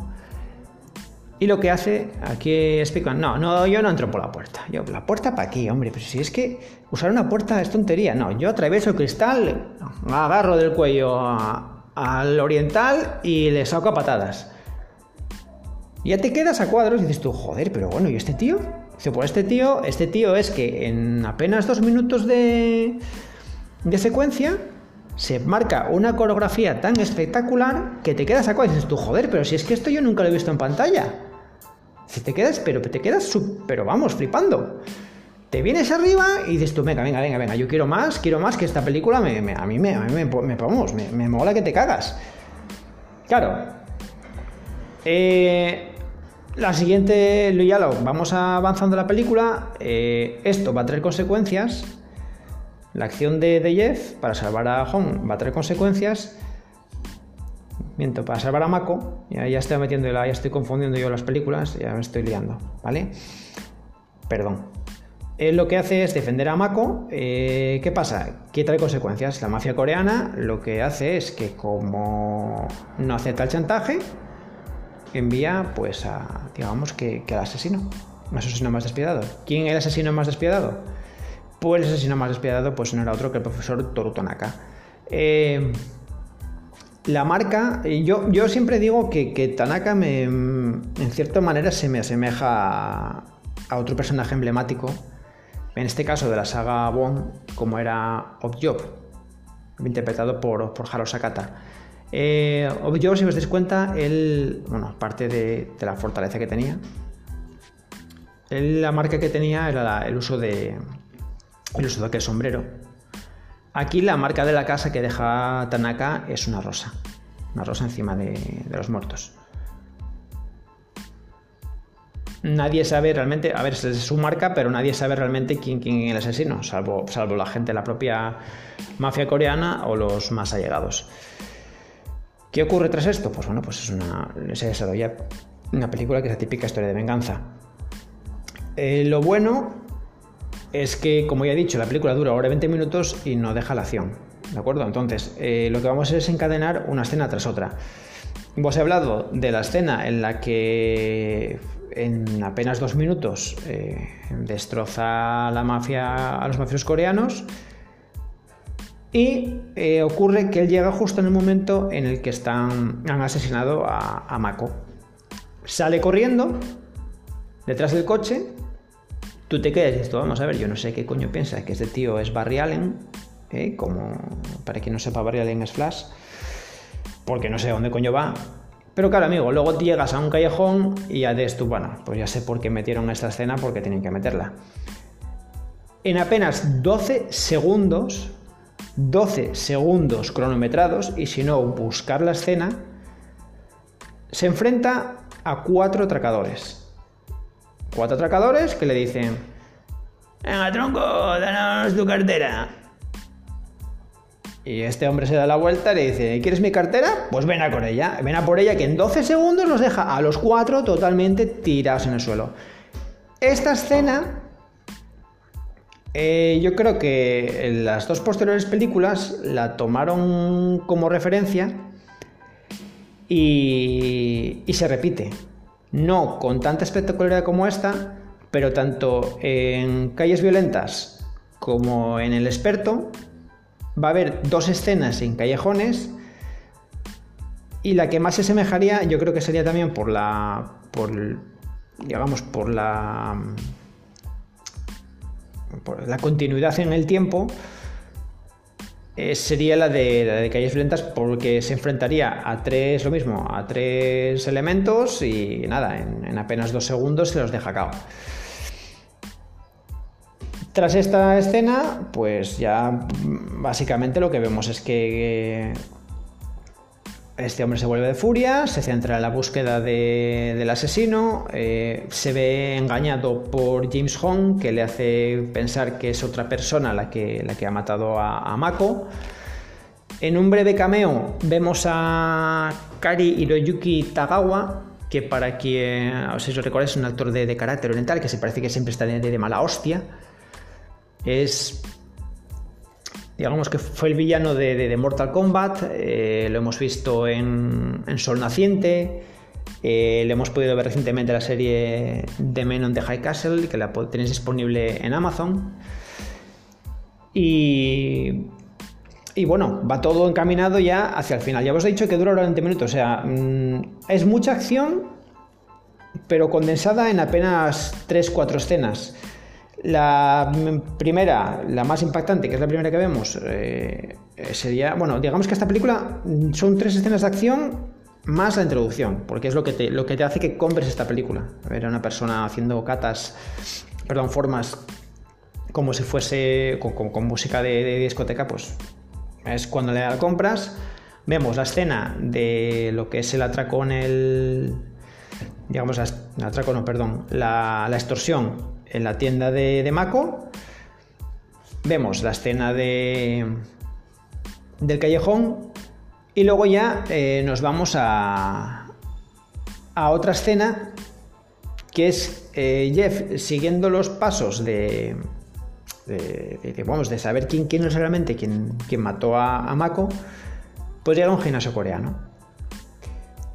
[1.37, 4.61] Y lo que hace aquí Spickman, no, no, yo no entro por la puerta.
[4.71, 6.59] Yo, la puerta para aquí, hombre, pero si es que
[6.91, 8.15] usar una puerta es tontería.
[8.15, 9.75] No, yo atravieso el cristal,
[10.09, 11.19] agarro del cuello
[11.93, 14.51] al oriental y le saco a patadas.
[16.05, 18.84] Y ya te quedas a cuadros y dices tú, joder, pero bueno, ¿y este tío?
[18.97, 22.99] Dice, pues este tío, este tío es que en apenas dos minutos de,
[23.83, 24.57] de secuencia
[25.15, 29.45] se marca una coreografía tan espectacular que te quedas a y dices tú, joder, pero
[29.45, 31.13] si es que esto yo nunca lo he visto en pantalla.
[32.07, 34.81] Si te quedas, pero te quedas, pero vamos, flipando.
[35.49, 38.57] Te vienes arriba y dices tú, venga, venga, venga, venga, yo quiero más, quiero más
[38.57, 41.71] que esta película me, a mí me, a mí me, vamos, me mola que te
[41.71, 42.17] cagas.
[43.27, 43.65] Claro.
[45.03, 45.94] Eh,
[46.55, 49.73] la siguiente, ya lo vamos avanzando la película.
[49.79, 51.83] Eh, esto va a traer consecuencias.
[52.93, 56.37] La acción de, Jeff para salvar a Hong va a traer consecuencias.
[57.97, 59.25] Miento, para salvar a Mako.
[59.29, 63.11] Ya, ya estoy metiendo, ya estoy confundiendo yo las películas, ya me estoy liando, ¿vale?
[64.29, 64.67] Perdón.
[65.37, 67.09] Él lo que hace es defender a Mako.
[67.11, 68.45] Eh, ¿Qué pasa?
[68.53, 69.41] ¿Qué trae consecuencias?
[69.41, 72.65] La mafia coreana lo que hace es que, como
[72.97, 73.99] no acepta el chantaje,
[75.19, 77.89] envía pues a, digamos que, que al asesino,
[78.31, 79.21] un asesino más despiadado.
[79.45, 80.79] ¿Quién es el asesino más despiadado?
[81.59, 84.55] Pues el asesino más despiadado pues no era otro que el profesor Torutonaka.
[85.09, 85.71] Eh,
[87.05, 93.23] la marca, yo, yo siempre digo que, Tanaka me, en cierta manera se me asemeja
[93.69, 94.91] a, otro personaje emblemático,
[95.75, 98.81] en este caso de la saga Bond, como era Objob,
[99.79, 101.61] interpretado por, por Haro Sakata.
[102.17, 106.79] Eh, Objob, si os dais cuenta, él, bueno, parte de, la fortaleza que tenía,
[108.49, 110.79] la marca que tenía era el uso de
[111.77, 112.63] el uso de aquel sombrero
[113.73, 116.93] Aquí la marca de la casa que deja Tanaka es una rosa.
[117.53, 118.39] Una rosa encima de,
[118.71, 119.33] los muertos.
[122.43, 126.11] Nadie sabe realmente, a ver, es su marca, pero nadie sabe realmente quién, quién es
[126.11, 128.37] el asesino, salvo, salvo la gente la propia
[128.99, 131.09] mafia coreana o los más allegados.
[132.55, 133.33] ¿Qué ocurre tras esto?
[133.33, 135.13] Pues bueno, pues es una, se desarrolla
[135.73, 137.41] una película que es la típica historia de venganza.
[138.77, 139.73] Eh, lo bueno
[140.71, 143.75] es que, como ya he dicho, la película dura ahora 20 minutos y no deja
[143.75, 144.13] la acción.
[144.53, 144.85] ¿De acuerdo?
[144.85, 147.73] Entonces, eh, lo que vamos a hacer es encadenar una escena tras otra.
[148.55, 151.59] Vos he hablado de la escena en la que
[151.91, 157.43] en apenas dos minutos eh, destroza la mafia a los mafiosos coreanos.
[159.15, 163.21] Y eh, ocurre que él llega justo en el momento en el que están, han
[163.21, 164.71] asesinado a, a Mako.
[165.63, 166.59] Sale corriendo
[167.65, 168.55] detrás del coche
[169.47, 171.73] Tú te quedas y dices, vamos a ver, yo no sé qué coño piensas, que
[171.73, 172.95] este tío es Barry Allen,
[173.51, 173.75] ¿eh?
[173.75, 174.17] como
[174.63, 176.05] para quien no sepa, Barry Allen es Flash,
[177.25, 178.33] porque no sé dónde coño va.
[178.95, 182.25] Pero claro, amigo, luego llegas a un callejón y ya de tú, bueno, pues ya
[182.25, 184.53] sé por qué metieron esta escena, porque tienen que meterla.
[186.03, 188.31] En apenas 12 segundos,
[188.95, 192.69] 12 segundos cronometrados, y si no, buscar la escena,
[194.31, 196.85] se enfrenta a cuatro atracadores
[197.95, 199.37] cuatro atracadores que le dicen,
[200.43, 202.67] venga tronco, danos tu cartera.
[204.65, 207.27] Y este hombre se da la vuelta y le dice, ¿quieres mi cartera?
[207.31, 208.19] Pues ven a por ella.
[208.23, 212.07] Ven a por ella que en 12 segundos los deja a los cuatro totalmente tirados
[212.07, 212.49] en el suelo.
[213.39, 214.44] Esta escena,
[216.17, 221.73] eh, yo creo que las dos posteriores películas la tomaron como referencia
[223.27, 225.29] y se repite.
[225.91, 228.17] No con tanta espectacularidad como esta,
[228.51, 231.25] pero tanto en Calles Violentas
[231.59, 233.11] como en El Experto
[234.01, 236.11] va a haber dos escenas en callejones
[237.83, 241.39] y la que más se asemejaría yo creo que sería también por la por
[241.99, 243.41] digamos por la
[246.05, 247.47] la continuidad en el tiempo
[249.17, 253.65] eh, sería la de, de calles violentas porque se enfrentaría a tres, lo mismo, a
[253.65, 257.91] tres elementos y nada, en, apenas dos segundos se los deja cao.
[260.73, 265.71] Tras esta escena, pues ya básicamente lo que vemos es que
[267.37, 272.31] este hombre se vuelve de furia, se centra en la búsqueda del asesino, eh, se
[272.31, 277.43] ve engañado por James Hong, que le hace pensar que es otra persona la que,
[277.45, 279.07] la que ha matado a, Mako.
[280.21, 282.71] En un breve cameo vemos a
[283.01, 288.29] Kari Hiroyuki Tagawa, que para quien os recuerda es un actor de, carácter oriental, que
[288.29, 290.01] se parece que siempre está de mala hostia.
[291.25, 291.81] Es
[293.37, 299.23] digamos que fue el villano de, Mortal Kombat, eh, lo hemos visto en, Sol Naciente,
[299.83, 303.67] eh, lo hemos podido ver recientemente en la serie The Men on the High Castle,
[303.67, 305.73] que la tenéis disponible en Amazon.
[307.33, 308.45] Y,
[309.35, 311.63] y bueno, va todo encaminado ya hacia el final.
[311.65, 315.03] Ya os he dicho que dura 20 minutos, o sea, mm, es mucha acción,
[316.27, 319.13] pero condensada en apenas 3-4 escenas.
[319.83, 320.51] La
[320.97, 324.17] primera, la más impactante, que es la primera que vemos, eh,
[324.51, 326.21] sería, bueno, digamos que esta película
[326.53, 330.17] son tres escenas de acción más la introducción, porque es lo que te, lo que
[330.17, 331.47] te hace que compres esta película.
[331.69, 333.35] Ver a una persona haciendo catas,
[334.07, 334.85] perdón, formas
[335.71, 338.75] como si fuese con, música de, discoteca, pues
[339.45, 340.77] es cuando le la compras.
[341.27, 344.75] Vemos la escena de lo que es el atraco en el.
[345.69, 350.49] Digamos, el atraco, no, perdón, la extorsión en la tienda de, Mako.
[351.83, 353.45] Vemos la escena de,
[354.79, 355.71] del callejón
[356.33, 358.87] y luego ya eh, nos vamos a,
[359.93, 360.91] a otra escena
[361.91, 365.15] que es eh, Jeff siguiendo los pasos de,
[366.05, 370.09] de, vamos, de saber quién, quién es realmente quién, mató a, a, Mako,
[371.03, 372.17] pues llega a un gimnasio coreano.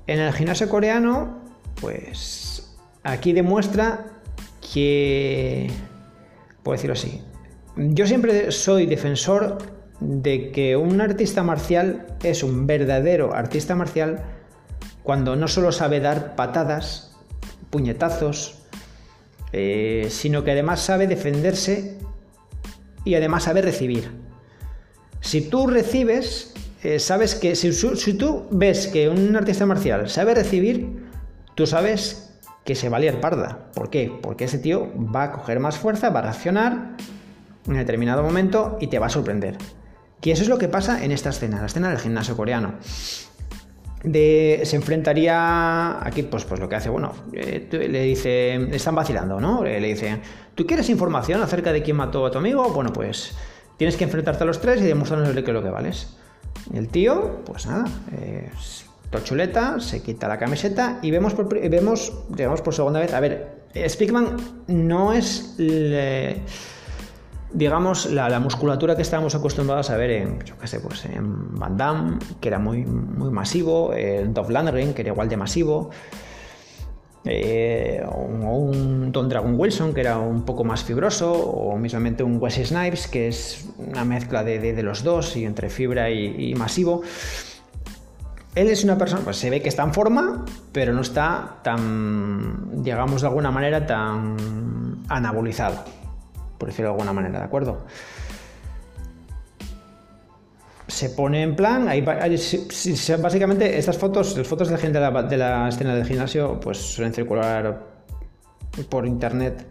[0.06, 1.38] En el gimnasio coreano,
[1.80, 4.06] pues aquí demuestra
[4.72, 5.70] que,
[6.62, 7.22] puedo decirlo así,
[7.76, 9.58] yo siempre soy defensor
[10.00, 14.22] de que un artista marcial es un verdadero artista marcial
[15.02, 17.16] cuando no solo sabe dar patadas,
[17.70, 18.58] puñetazos,
[19.52, 21.98] eh, sino que además sabe defenderse
[23.04, 24.10] y además sabe recibir.
[25.20, 30.34] Si tú recibes, eh, sabes que si, si, tú ves que un artista marcial sabe
[30.34, 31.02] recibir,
[31.54, 32.29] tú sabes
[32.70, 33.66] que se va a liar parda.
[33.74, 34.16] ¿Por qué?
[34.22, 36.94] Porque ese tío va a coger más fuerza, va a reaccionar
[37.66, 39.58] en determinado momento y te va a sorprender.
[40.22, 42.74] Y eso es lo que pasa en esta escena, la escena del gimnasio coreano.
[44.04, 48.94] De, se enfrentaría aquí, pues, pues lo que hace, bueno, eh, le dice, le están
[48.94, 49.64] vacilando, ¿no?
[49.64, 50.20] Le, dice,
[50.54, 52.68] ¿tú quieres información acerca de quién mató a tu amigo?
[52.68, 53.36] Bueno, pues
[53.78, 56.16] tienes que enfrentarte a los tres y demostrarnos qué es lo que vales.
[56.72, 58.48] El tío, pues nada, eh,
[59.18, 63.64] chuleta, se quita la camiseta y vemos por, vemos, digamos, por segunda vez, a ver,
[63.88, 64.36] Spickman
[64.68, 65.56] no es
[67.52, 71.76] digamos, la, musculatura que estábamos acostumbrados a ver en, yo qué sé, pues en Van
[71.76, 75.90] Damme, que era muy, muy masivo, en Dolph Lundgren, que era igual de masivo,
[77.24, 82.38] eh, o un Don Dragon Wilson, que era un poco más fibroso, o mismamente un
[82.40, 87.02] Wesley Snipes, que es una mezcla de, los dos, y entre fibra y, masivo.
[88.54, 92.82] Él es una persona, pues se ve que está en forma, pero no está tan,
[92.82, 94.36] digamos de alguna manera, tan
[95.08, 95.84] anabolizado
[96.60, 97.86] por decirlo de alguna manera, ¿de acuerdo?
[100.86, 105.94] Se pone en plan, ahí, básicamente estas fotos, las fotos de gente de la, escena
[105.94, 107.86] del gimnasio, pues suelen circular
[108.90, 109.66] por internet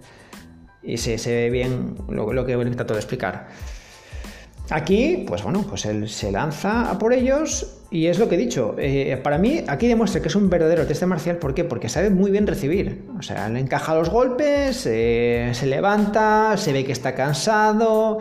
[0.81, 3.47] y se, ve bien lo, lo que trato de explicar.
[4.71, 8.37] Aquí, pues bueno, pues él se lanza a por ellos y es lo que he
[8.37, 8.75] dicho.
[8.77, 11.37] Eh, para mí, aquí demuestra que es un verdadero teste marcial.
[11.37, 11.63] ¿Por qué?
[11.63, 13.03] Porque sabe muy bien recibir.
[13.17, 18.19] O sea, le encaja los golpes, eh, se levanta, se ve que está cansado.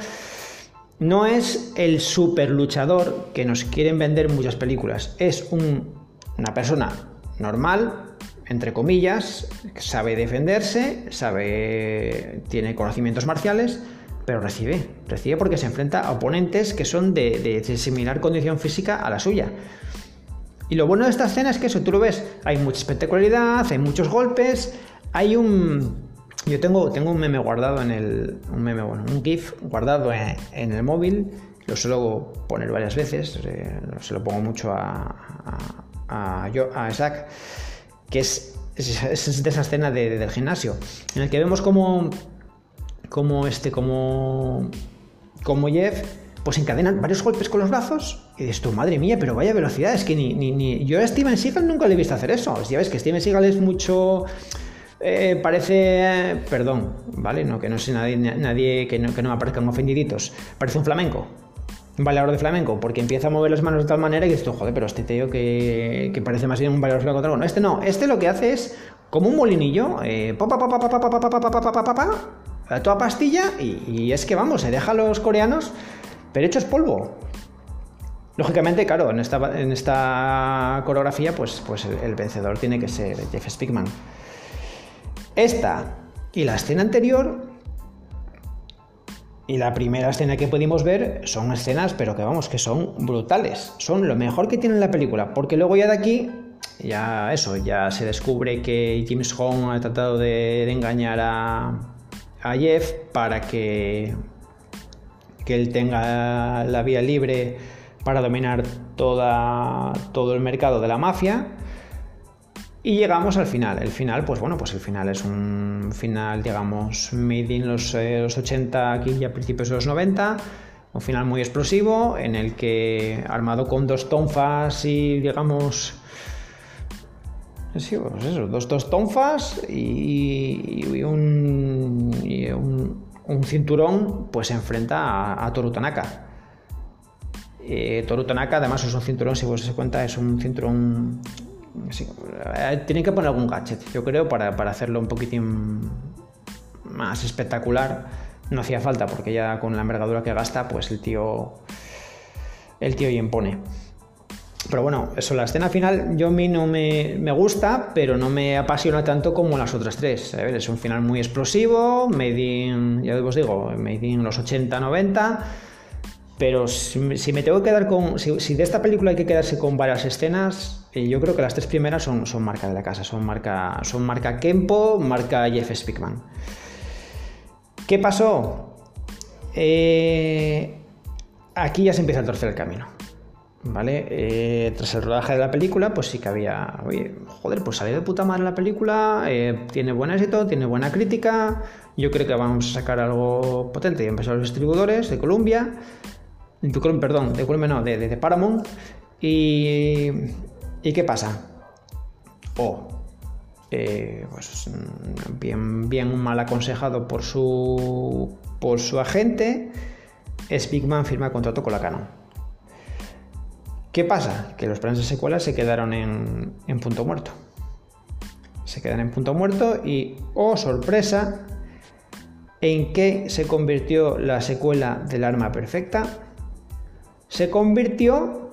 [0.98, 5.16] No es el super luchador que nos quieren vender en muchas películas.
[5.18, 13.80] Es una persona normal, entre comillas, que sabe defenderse, sabe, tiene conocimientos marciales
[14.28, 19.08] pero recibe, recibe porque se enfrenta a oponentes que son de, similar condición física a
[19.08, 19.50] la suya.
[20.68, 23.66] Y lo bueno de esta escena es que eso tú lo ves, hay mucha espectacularidad,
[23.70, 24.74] hay muchos golpes,
[25.14, 26.10] hay un...
[26.44, 28.38] Yo tengo, tengo un meme guardado en el...
[28.52, 31.30] Un meme, bueno, un GIF guardado en, el móvil,
[31.64, 35.64] lo suelo poner varias veces, eh, se lo pongo mucho a,
[36.06, 37.28] a, a, Isaac,
[38.10, 40.76] que es, es, de esa escena del gimnasio,
[41.14, 42.10] en el que vemos como
[43.08, 44.70] como este, como,
[45.42, 46.02] como Jeff,
[46.44, 49.92] pues encadenan varios golpes con los brazos y dices tú, madre mía, pero vaya velocidad,
[49.92, 50.84] es que ni, ni, ni...
[50.84, 52.54] yo a Steven Seagal nunca le he visto hacer eso.
[52.70, 54.24] Ya ves que Steven Seagal es mucho...
[55.00, 57.44] Eh, parece, perdón, ¿vale?
[57.44, 60.32] No, que no sé nadie, nadie que, no, que no me aparezcan ofendiditos.
[60.58, 61.26] Parece un flamenco,
[61.98, 64.48] un bailador de flamenco, porque empieza a mover las manos de tal manera y dices
[64.48, 67.36] joder, pero este tío que, que parece más bien un bailador flamenco.
[67.36, 68.76] No, este no, este lo que hace es
[69.10, 70.78] como un molinillo, eh, pa, pa, pa,
[72.68, 75.72] a toda pastilla y, es que vamos, se deja a los coreanos
[76.32, 77.16] pero hechos polvo.
[78.36, 83.48] Lógicamente, claro, en esta, en esta coreografía, pues, pues el, vencedor tiene que ser Jeff
[83.48, 83.86] Spickman.
[85.34, 85.96] Esta
[86.32, 87.48] y la escena anterior
[89.48, 93.72] y la primera escena que pudimos ver son escenas, pero que vamos, que son brutales.
[93.78, 96.30] Son lo mejor que tiene la película, porque luego ya de aquí
[96.78, 101.97] ya eso, ya se descubre que James Hong ha tratado de engañar a,
[102.50, 104.14] a Jeff para que,
[105.44, 107.56] que él tenga la vía libre
[108.04, 108.62] para dominar
[108.96, 111.46] toda, todo el mercado de la mafia.
[112.82, 113.82] Y llegamos al final.
[113.82, 118.20] El final, pues bueno, pues el final es un final, digamos, made in los, eh,
[118.22, 120.36] los 80, aquí ya principios de los 90.
[120.92, 125.94] Un final muy explosivo en el que, armado con dos tonfas y, digamos,
[127.76, 132.10] Sí, pues eso, dos, dos tonfas y, un,
[133.26, 136.26] un, cinturón, pues se enfrenta a, a Toru Tanaka.
[137.60, 141.20] Eh, Toru Tanaka, además, es un cinturón, si vos se cuenta, es un cinturón.
[142.56, 145.90] Eh, tienen que poner algún gadget, yo creo, para, para hacerlo un poquitín
[146.84, 148.06] más espectacular.
[148.50, 151.52] No hacía falta, porque ya con la envergadura que gasta, pues el tío.
[152.80, 153.58] El tío ya impone.
[154.70, 158.58] Pero bueno, eso, la escena final yo a mí no me, gusta, pero no me
[158.58, 160.34] apasiona tanto como las otras tres.
[160.34, 165.44] es un final muy explosivo, made in, ya os digo, made in los 80, 90.
[166.38, 168.18] Pero si, me tengo que quedar con.
[168.18, 171.54] Si, de esta película hay que quedarse con varias escenas, eh, yo creo que las
[171.54, 173.02] tres primeras son, son marca de la casa.
[173.04, 176.22] Son marca, son marca Kempo, marca Jeff Spickman.
[177.86, 178.76] ¿Qué pasó?
[179.54, 180.78] Eh,
[181.54, 182.97] aquí ya se empieza a torcer el camino.
[183.64, 184.06] ¿Vale?
[184.08, 186.80] Eh, tras el rodaje de la película, pues sí que había.
[186.86, 190.92] Oye, joder, pues salió de puta madre la película, eh, tiene buen éxito, tiene buena
[190.92, 191.62] crítica.
[191.96, 194.04] Yo creo que vamos a sacar algo potente.
[194.04, 195.74] Y empezaron los distribuidores de Columbia,
[196.62, 198.66] de, perdón, de Columbia no, de, de, Paramount.
[199.20, 200.10] Y,
[200.82, 201.50] ¿Y qué pasa?
[202.56, 202.88] O,
[203.70, 204.70] eh, pues
[205.40, 209.72] bien, bien mal aconsejado por su, por su agente,
[210.56, 212.17] Spigman firma contrato con la Canon.
[213.92, 214.54] ¿Qué pasa?
[214.56, 217.30] Que los planes de secuela se quedaron en, punto muerto.
[218.64, 221.46] Se quedan en punto muerto y, oh sorpresa,
[222.60, 226.04] ¿en qué se convirtió la secuela del arma perfecta?
[227.28, 228.50] Se convirtió,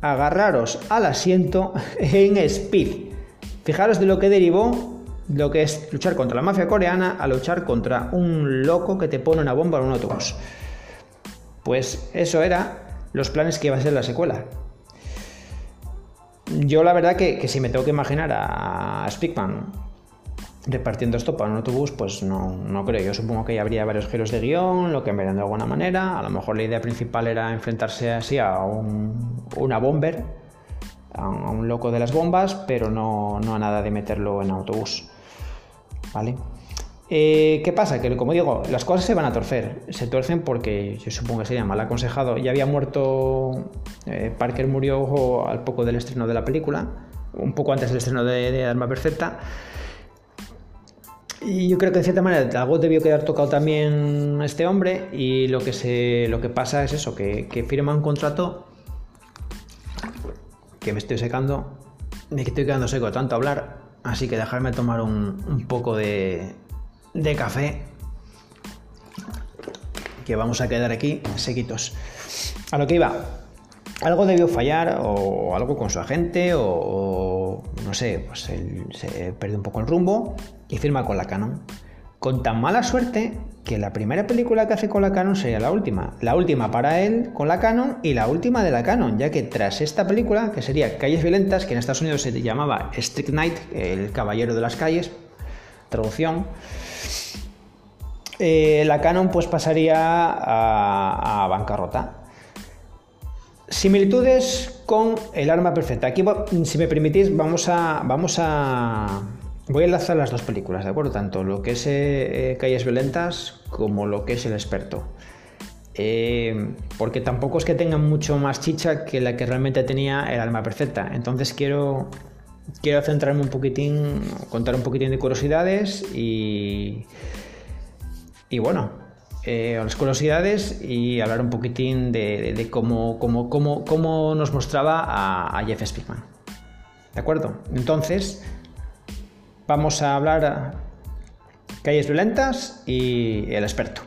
[0.00, 3.12] agarraros al asiento, en Speed.
[3.64, 4.94] Fijaros de lo que derivó
[5.32, 9.18] lo que es luchar contra la mafia coreana a luchar contra un loco que te
[9.18, 10.34] pone una bomba en un autobús.
[11.62, 14.44] Pues eso era los planes que iba a ser la secuela.
[16.66, 19.72] Yo la verdad que, si me tengo que imaginar a, Speakman
[20.66, 23.04] repartiendo esto para un autobús, pues no, no, creo.
[23.04, 26.18] Yo supongo que ya habría varios giros de guion, lo que me de alguna manera.
[26.18, 30.24] A lo mejor la idea principal era enfrentarse así a un, una bomber,
[31.12, 35.10] a un loco de las bombas, pero no, no a nada de meterlo en autobús.
[36.14, 36.34] ¿Vale?
[37.10, 38.00] Eh, ¿Qué pasa?
[38.00, 39.82] Que como digo, las cosas se van a torcer.
[39.90, 42.38] Se torcen porque yo supongo que sería mal aconsejado.
[42.38, 43.70] Ya había muerto.
[44.06, 46.88] Eh, Parker murió al poco del estreno de la película,
[47.34, 49.38] un poco antes del estreno de, Arma Perfecta.
[51.42, 55.08] Y yo creo que de cierta manera algo debió quedar tocado también este hombre.
[55.12, 58.66] Y lo que, se, lo que pasa es eso: que, firma un contrato.
[60.80, 61.78] Que me estoy secando.
[62.30, 63.84] Me estoy quedando seco de tanto hablar.
[64.04, 66.54] Así que dejarme tomar un poco de,
[67.14, 67.82] de café
[70.24, 71.94] que vamos a quedar aquí sequitos.
[72.72, 73.12] A lo que iba,
[74.02, 79.56] algo debió fallar o algo con su agente o, no sé, pues él se perdió
[79.56, 80.34] un poco el rumbo
[80.68, 81.62] y firma con la Canon.
[82.18, 85.70] Con tan mala suerte que la primera película que hace con la Canon sería la
[85.70, 86.16] última.
[86.20, 89.42] La última para él con la Canon y la última de la Canon, ya que
[89.42, 93.58] tras esta película, que sería Calles Violentas, que en Estados Unidos se llamaba Strict Knight,
[93.74, 95.10] el caballero de las calles,
[95.88, 96.46] traducción,
[98.38, 102.14] eh, la Canon pues pasaría a, bancarrota.
[103.68, 106.08] Similitudes con el arma perfecta.
[106.08, 106.24] Aquí,
[106.64, 109.22] si me permitís, vamos a, vamos a,
[109.68, 111.10] voy a enlazar las dos películas, ¿de acuerdo?
[111.12, 115.04] Tanto lo que es eh, eh, Calles Violentas como lo que es El Experto.
[116.98, 120.62] porque tampoco es que tengan mucho más chicha que la que realmente tenía el arma
[120.62, 121.10] perfecta.
[121.12, 122.10] Entonces quiero,
[122.82, 124.20] quiero centrarme un poquitín,
[124.50, 127.06] contar un poquitín de curiosidades y
[128.54, 128.92] y bueno,
[129.42, 136.24] eh, las curiosidades y hablar un poquitín de, cómo, cómo, nos mostraba a, Jeff Speakman.
[137.14, 137.62] ¿De acuerdo?
[137.74, 138.44] Entonces,
[139.66, 140.76] vamos a hablar
[141.82, 144.02] calles violentas y el experto.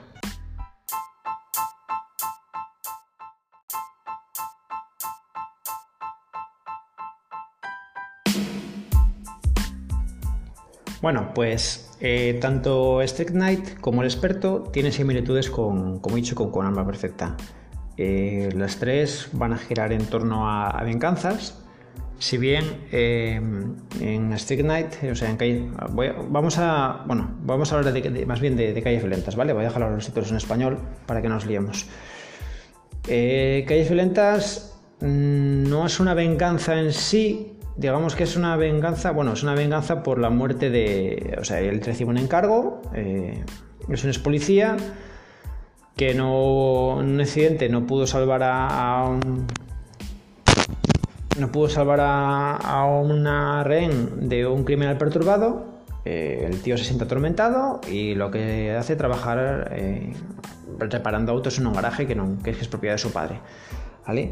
[11.01, 16.35] Bueno, pues eh, tanto Strict Knight como el experto tienen similitudes con, como he dicho,
[16.35, 17.35] con, Arma Perfecta.
[17.97, 21.63] Eh, las tres van a girar en torno a, venganzas.
[22.19, 23.39] Si bien eh,
[24.01, 25.69] en Strict Knight, o sea, en calle,
[26.29, 29.53] vamos a, bueno, vamos a hablar de, más bien de, calles violentas, ¿vale?
[29.53, 31.85] Voy a dejar los títulos en español para que no nos liemos.
[33.03, 39.34] calles violentas mm, no es una venganza en sí, digamos que es una venganza, bueno,
[39.34, 43.43] es una venganza por la muerte de, o sea, él recibe un encargo, eh,
[43.88, 44.75] es un ex policía
[45.95, 49.47] que no, en un accidente no pudo salvar a, un,
[51.39, 55.78] no pudo salvar a, una rehén de un criminal perturbado.
[56.05, 60.13] Eh, el tío se siente atormentado y lo que hace es trabajar eh,
[60.80, 63.39] reparando autos en un garaje que, no, que es propiedad de su padre.
[64.05, 64.32] ¿vale?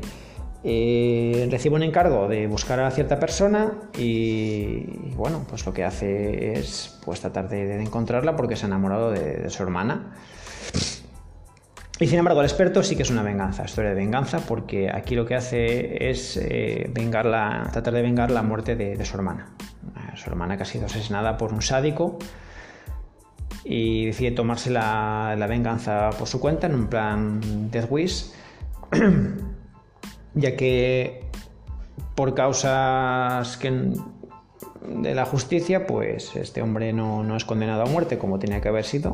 [0.68, 6.54] Eh, recibe un encargo de buscar a cierta persona y, bueno, pues lo que hace
[6.54, 10.16] es pues tratar de, encontrarla porque se ha enamorado de, su hermana.
[12.00, 15.14] Y sin embargo, el experto sí que es una venganza, historia de venganza, porque aquí
[15.14, 16.92] lo que hace es eh,
[17.72, 19.52] tratar de vengar la muerte de, su hermana.
[19.96, 22.18] Eh, su hermana que ha sido asesinada por un sádico
[23.64, 28.32] y decide tomarse la, la venganza por su cuenta en un plan Death Wish.
[30.36, 31.22] ya que
[32.14, 38.62] por causas de la justicia, pues este hombre no, es condenado a muerte como tenía
[38.62, 39.14] que haber sido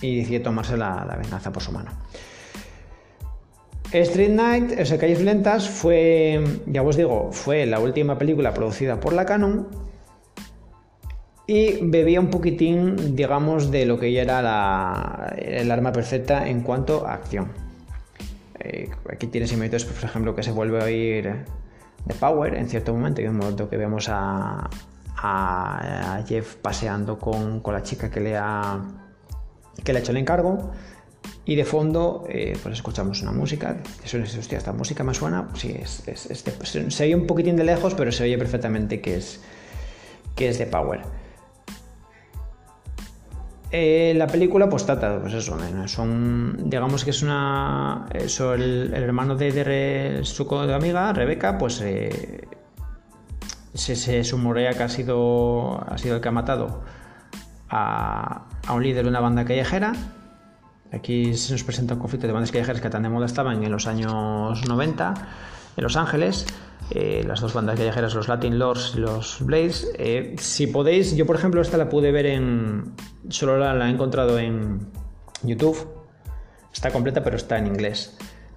[0.00, 1.90] y decide tomarse la, venganza por su mano.
[3.92, 8.98] Street Night, o sea, Calles Lentas, fue, ya os digo, fue la última película producida
[8.98, 9.68] por la Canon
[11.46, 16.62] y bebía un poquitín, digamos, de lo que ya era la, el arma perfecta en
[16.62, 17.61] cuanto a acción.
[18.64, 21.44] Eh, aquí tienes imágenes, por ejemplo, que se vuelve a oír
[22.04, 24.70] de Power en cierto momento, y un momento que vemos a,
[25.16, 28.80] a, Jeff paseando con, con, la chica que le ha,
[29.82, 30.70] que le ha hecho el encargo.
[31.44, 33.76] Y de fondo, eh, pues escuchamos una música.
[34.04, 35.48] Eso es, hostia, esta música me suena.
[35.54, 39.16] Sí, es, es, de, se oye un poquitín de lejos, pero se oye perfectamente que
[39.16, 39.40] es,
[40.36, 41.00] que es de Power.
[43.74, 45.56] Eh, la película pues trata, pues eso,
[45.86, 51.80] son, digamos que es una, eso, el, el hermano de, de, su amiga, Rebeca, pues
[51.80, 52.46] eh,
[53.72, 56.82] se, se, sumorea que ha sido, ha sido el que ha matado
[57.70, 59.94] a, a, un líder de una banda callejera.
[60.92, 63.72] Aquí se nos presenta un conflicto de bandas callejeras que tan de moda estaban en
[63.72, 65.14] los años 90
[65.78, 66.44] en Los Ángeles.
[66.90, 69.90] Eh, las dos bandas callejeras, los Latin Lords y los Blades.
[69.98, 72.92] Eh, si podéis, yo por ejemplo esta la pude ver en...
[73.28, 74.80] Solo la, he encontrado en
[75.42, 75.76] YouTube.
[76.72, 78.16] Está completa pero está en inglés.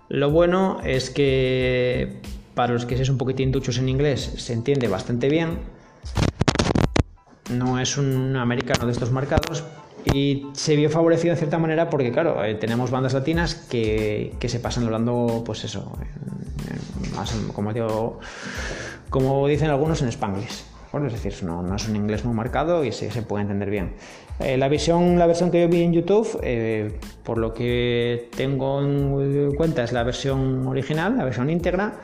[0.10, 2.22] Lo bueno es que
[2.54, 5.60] para los que seáis un poquitín duchos en inglés se entiende bastante bien.
[7.52, 9.64] No es un americano de estos marcados,
[10.14, 14.50] y se vio favorecido en cierta manera porque, claro, eh, tenemos bandas latinas que, que,
[14.50, 15.92] se pasan hablando, pues eso,
[17.16, 18.20] más como, digo,
[19.10, 20.64] como dicen algunos en spanglish.
[21.04, 23.92] Es decir, no, no, es un inglés muy marcado y se, se puede entender bien.
[24.40, 28.82] Eh, la, visión, la versión que yo vi en YouTube, eh, por lo que tengo
[28.82, 31.96] en cuenta, es la versión original, la versión íntegra.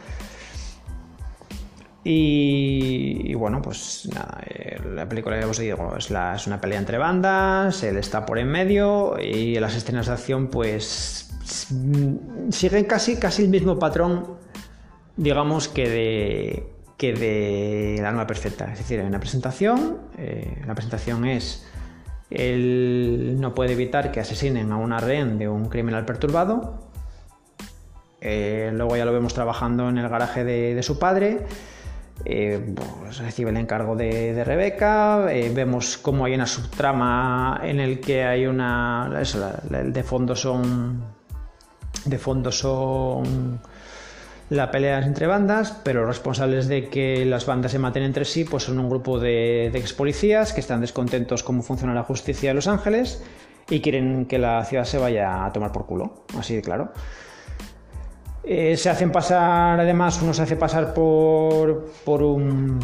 [2.03, 6.09] Y, y, bueno, pues nada, eh, la película ya os digo, es,
[6.47, 11.31] una pelea entre bandas, él está por en medio y las escenas de acción pues
[12.49, 14.35] siguen casi, casi el mismo patrón,
[15.15, 18.71] digamos, que de, que de la nueva perfecta.
[18.71, 21.67] Es decir, en la presentación, eh, la presentación es,
[22.31, 26.89] él no puede evitar que asesinen a una rehén de un criminal perturbado.
[28.21, 31.45] Eh, luego ya lo vemos trabajando en el garaje de su padre
[32.25, 37.99] eh, pues recibe el encargo de, Rebeca, eh, vemos cómo hay una subtrama en el
[37.99, 39.09] que hay una...
[39.69, 41.03] La, de fondo son...
[42.05, 43.59] De fondo son
[44.49, 48.63] la pelea entre bandas, pero responsables de que las bandas se maten entre sí pues
[48.63, 52.55] son un grupo de, de ex policías que están descontentos cómo funciona la justicia de
[52.55, 53.23] Los Ángeles
[53.69, 56.91] y quieren que la ciudad se vaya a tomar por culo, así de claro.
[58.43, 62.79] Eh, se hacen pasar, además, uno se hace pasar por, por, un,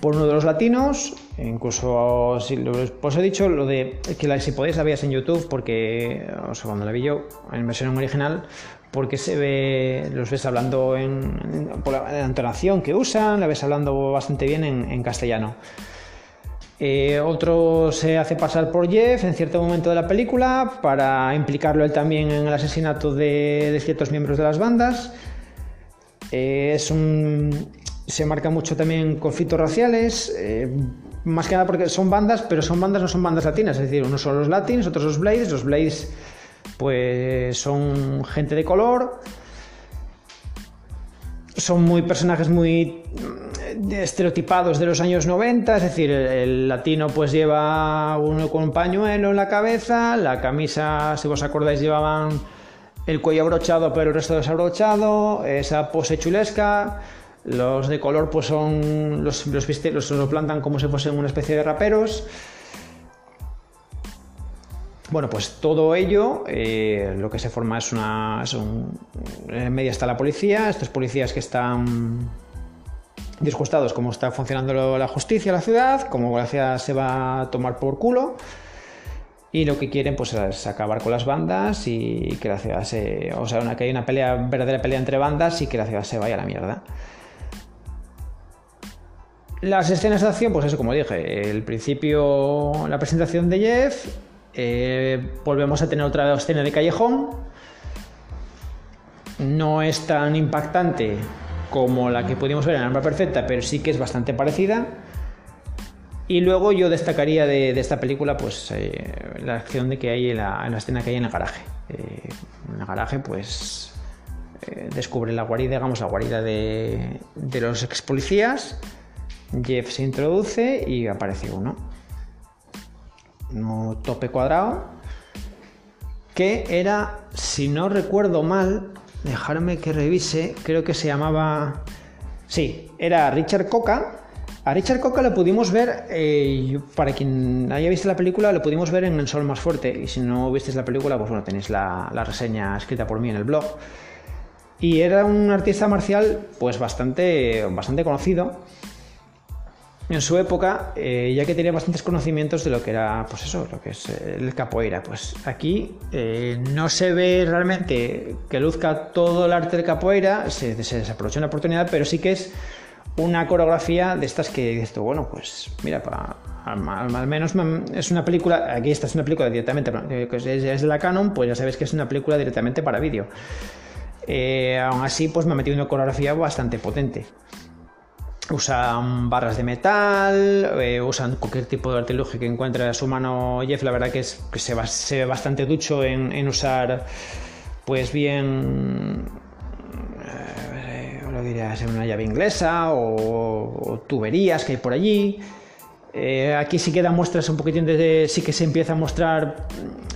[0.00, 1.14] por uno de los latinos.
[1.38, 6.26] Incluso, si, pues he dicho lo de que si podéis la veáis en YouTube, porque,
[6.48, 8.42] o sea, cuando la vi yo en versión original,
[8.90, 14.12] porque se ve, los ves hablando en, por la, entonación que usan, la ves hablando
[14.12, 15.54] bastante bien en, en castellano.
[16.84, 21.84] Eh, otro se hace pasar por Jeff en cierto momento de la película para implicarlo
[21.84, 25.12] él también en el asesinato de, ciertos miembros de las bandas.
[26.32, 27.70] Eh, es un,
[28.04, 30.76] se marca mucho también conflictos raciales, eh,
[31.22, 34.02] más que nada porque son bandas, pero son bandas, no son bandas latinas, es decir,
[34.02, 36.12] unos son los latins, otros los blades, los blades
[36.78, 39.20] pues son gente de color,
[41.62, 43.02] son muy personajes muy
[43.90, 49.30] estereotipados de los años 90, es decir, el, latino pues lleva uno con un pañuelo
[49.30, 52.40] en la cabeza, la camisa, si vos acordáis, llevaban
[53.06, 57.00] el cuello abrochado pero el resto desabrochado, esa pose chulesca,
[57.44, 61.56] los de color pues son, los, los, los, los plantan como si fuesen una especie
[61.56, 62.26] de raperos.
[65.12, 68.40] Bueno, pues todo ello, eh, lo que se forma es una.
[68.42, 68.98] Es un,
[69.46, 72.30] en media está la policía, estos policías que están
[73.38, 77.78] disgustados cómo está funcionando la justicia, la ciudad, cómo la ciudad se va a tomar
[77.78, 78.38] por culo.
[79.52, 83.34] Y lo que quieren pues, es acabar con las bandas y que la ciudad se.
[83.36, 86.04] O sea, una, que hay una pelea, verdadera pelea entre bandas y que la ciudad
[86.04, 86.84] se vaya a la mierda.
[89.60, 94.06] Las escenas de acción, pues eso, como dije, el principio, la presentación de Jeff,
[94.54, 97.30] eh, volvemos a tener otra escena de callejón.
[99.38, 101.16] No es tan impactante
[101.70, 104.86] como la que pudimos ver en Arma Perfecta, pero sí que es bastante parecida.
[106.28, 110.36] Y luego yo destacaría de, esta película pues eh, la acción de que hay en
[110.36, 111.62] la, en la, escena que hay en el garaje.
[111.88, 112.28] Eh,
[112.72, 113.88] en el garaje pues
[114.94, 118.78] descubre la guarida, digamos la guarida de, de los ex policías.
[119.64, 121.91] Jeff se introduce y aparece uno.
[123.54, 125.02] Un tope cuadrado
[126.34, 128.90] que era, si no recuerdo mal,
[129.24, 131.82] dejarme que revise, creo que se llamaba...
[132.46, 134.18] Sí, era Richard Coca.
[134.64, 138.90] A Richard Coca lo pudimos ver, eh, para quien haya visto la película, lo pudimos
[138.90, 140.02] ver en El Sol Más Fuerte.
[140.04, 143.30] Y si no visteis la película, pues bueno, tenéis la, la reseña escrita por mí
[143.30, 143.64] en el blog.
[144.80, 148.56] Y era un artista marcial, pues bastante, bastante conocido
[150.08, 153.66] en su época, eh, ya que tenía bastantes conocimientos de lo que era, pues eso,
[153.70, 155.02] lo que es el capoeira.
[155.02, 160.82] Pues aquí eh, no se ve realmente que luzca todo el arte del capoeira, se,
[160.82, 162.52] se desaprovechó una oportunidad, pero sí que es
[163.16, 167.54] una coreografía de estas que dices tú, bueno, pues mira, para, al, al, menos
[167.94, 169.92] es una película, aquí esta es una película directamente,
[170.32, 170.44] es,
[170.82, 173.26] de la Canon, pues ya sabéis que es una película directamente para vídeo.
[174.26, 177.26] Eh, aún así, pues me ha metido una coreografía bastante potente
[178.52, 183.60] usan barras de metal, eh, usan cualquier tipo de artilugio que encuentre a su mano
[183.66, 183.82] Jeff.
[183.82, 187.06] La verdad que, es, que se, ve bastante ducho en, en usar,
[187.84, 189.24] pues bien,
[190.24, 195.40] eh, lo diría, una llave inglesa o, o, tuberías que hay por allí.
[196.14, 199.66] Eh, aquí sí queda muestras un poquitín de, sí que se empieza a mostrar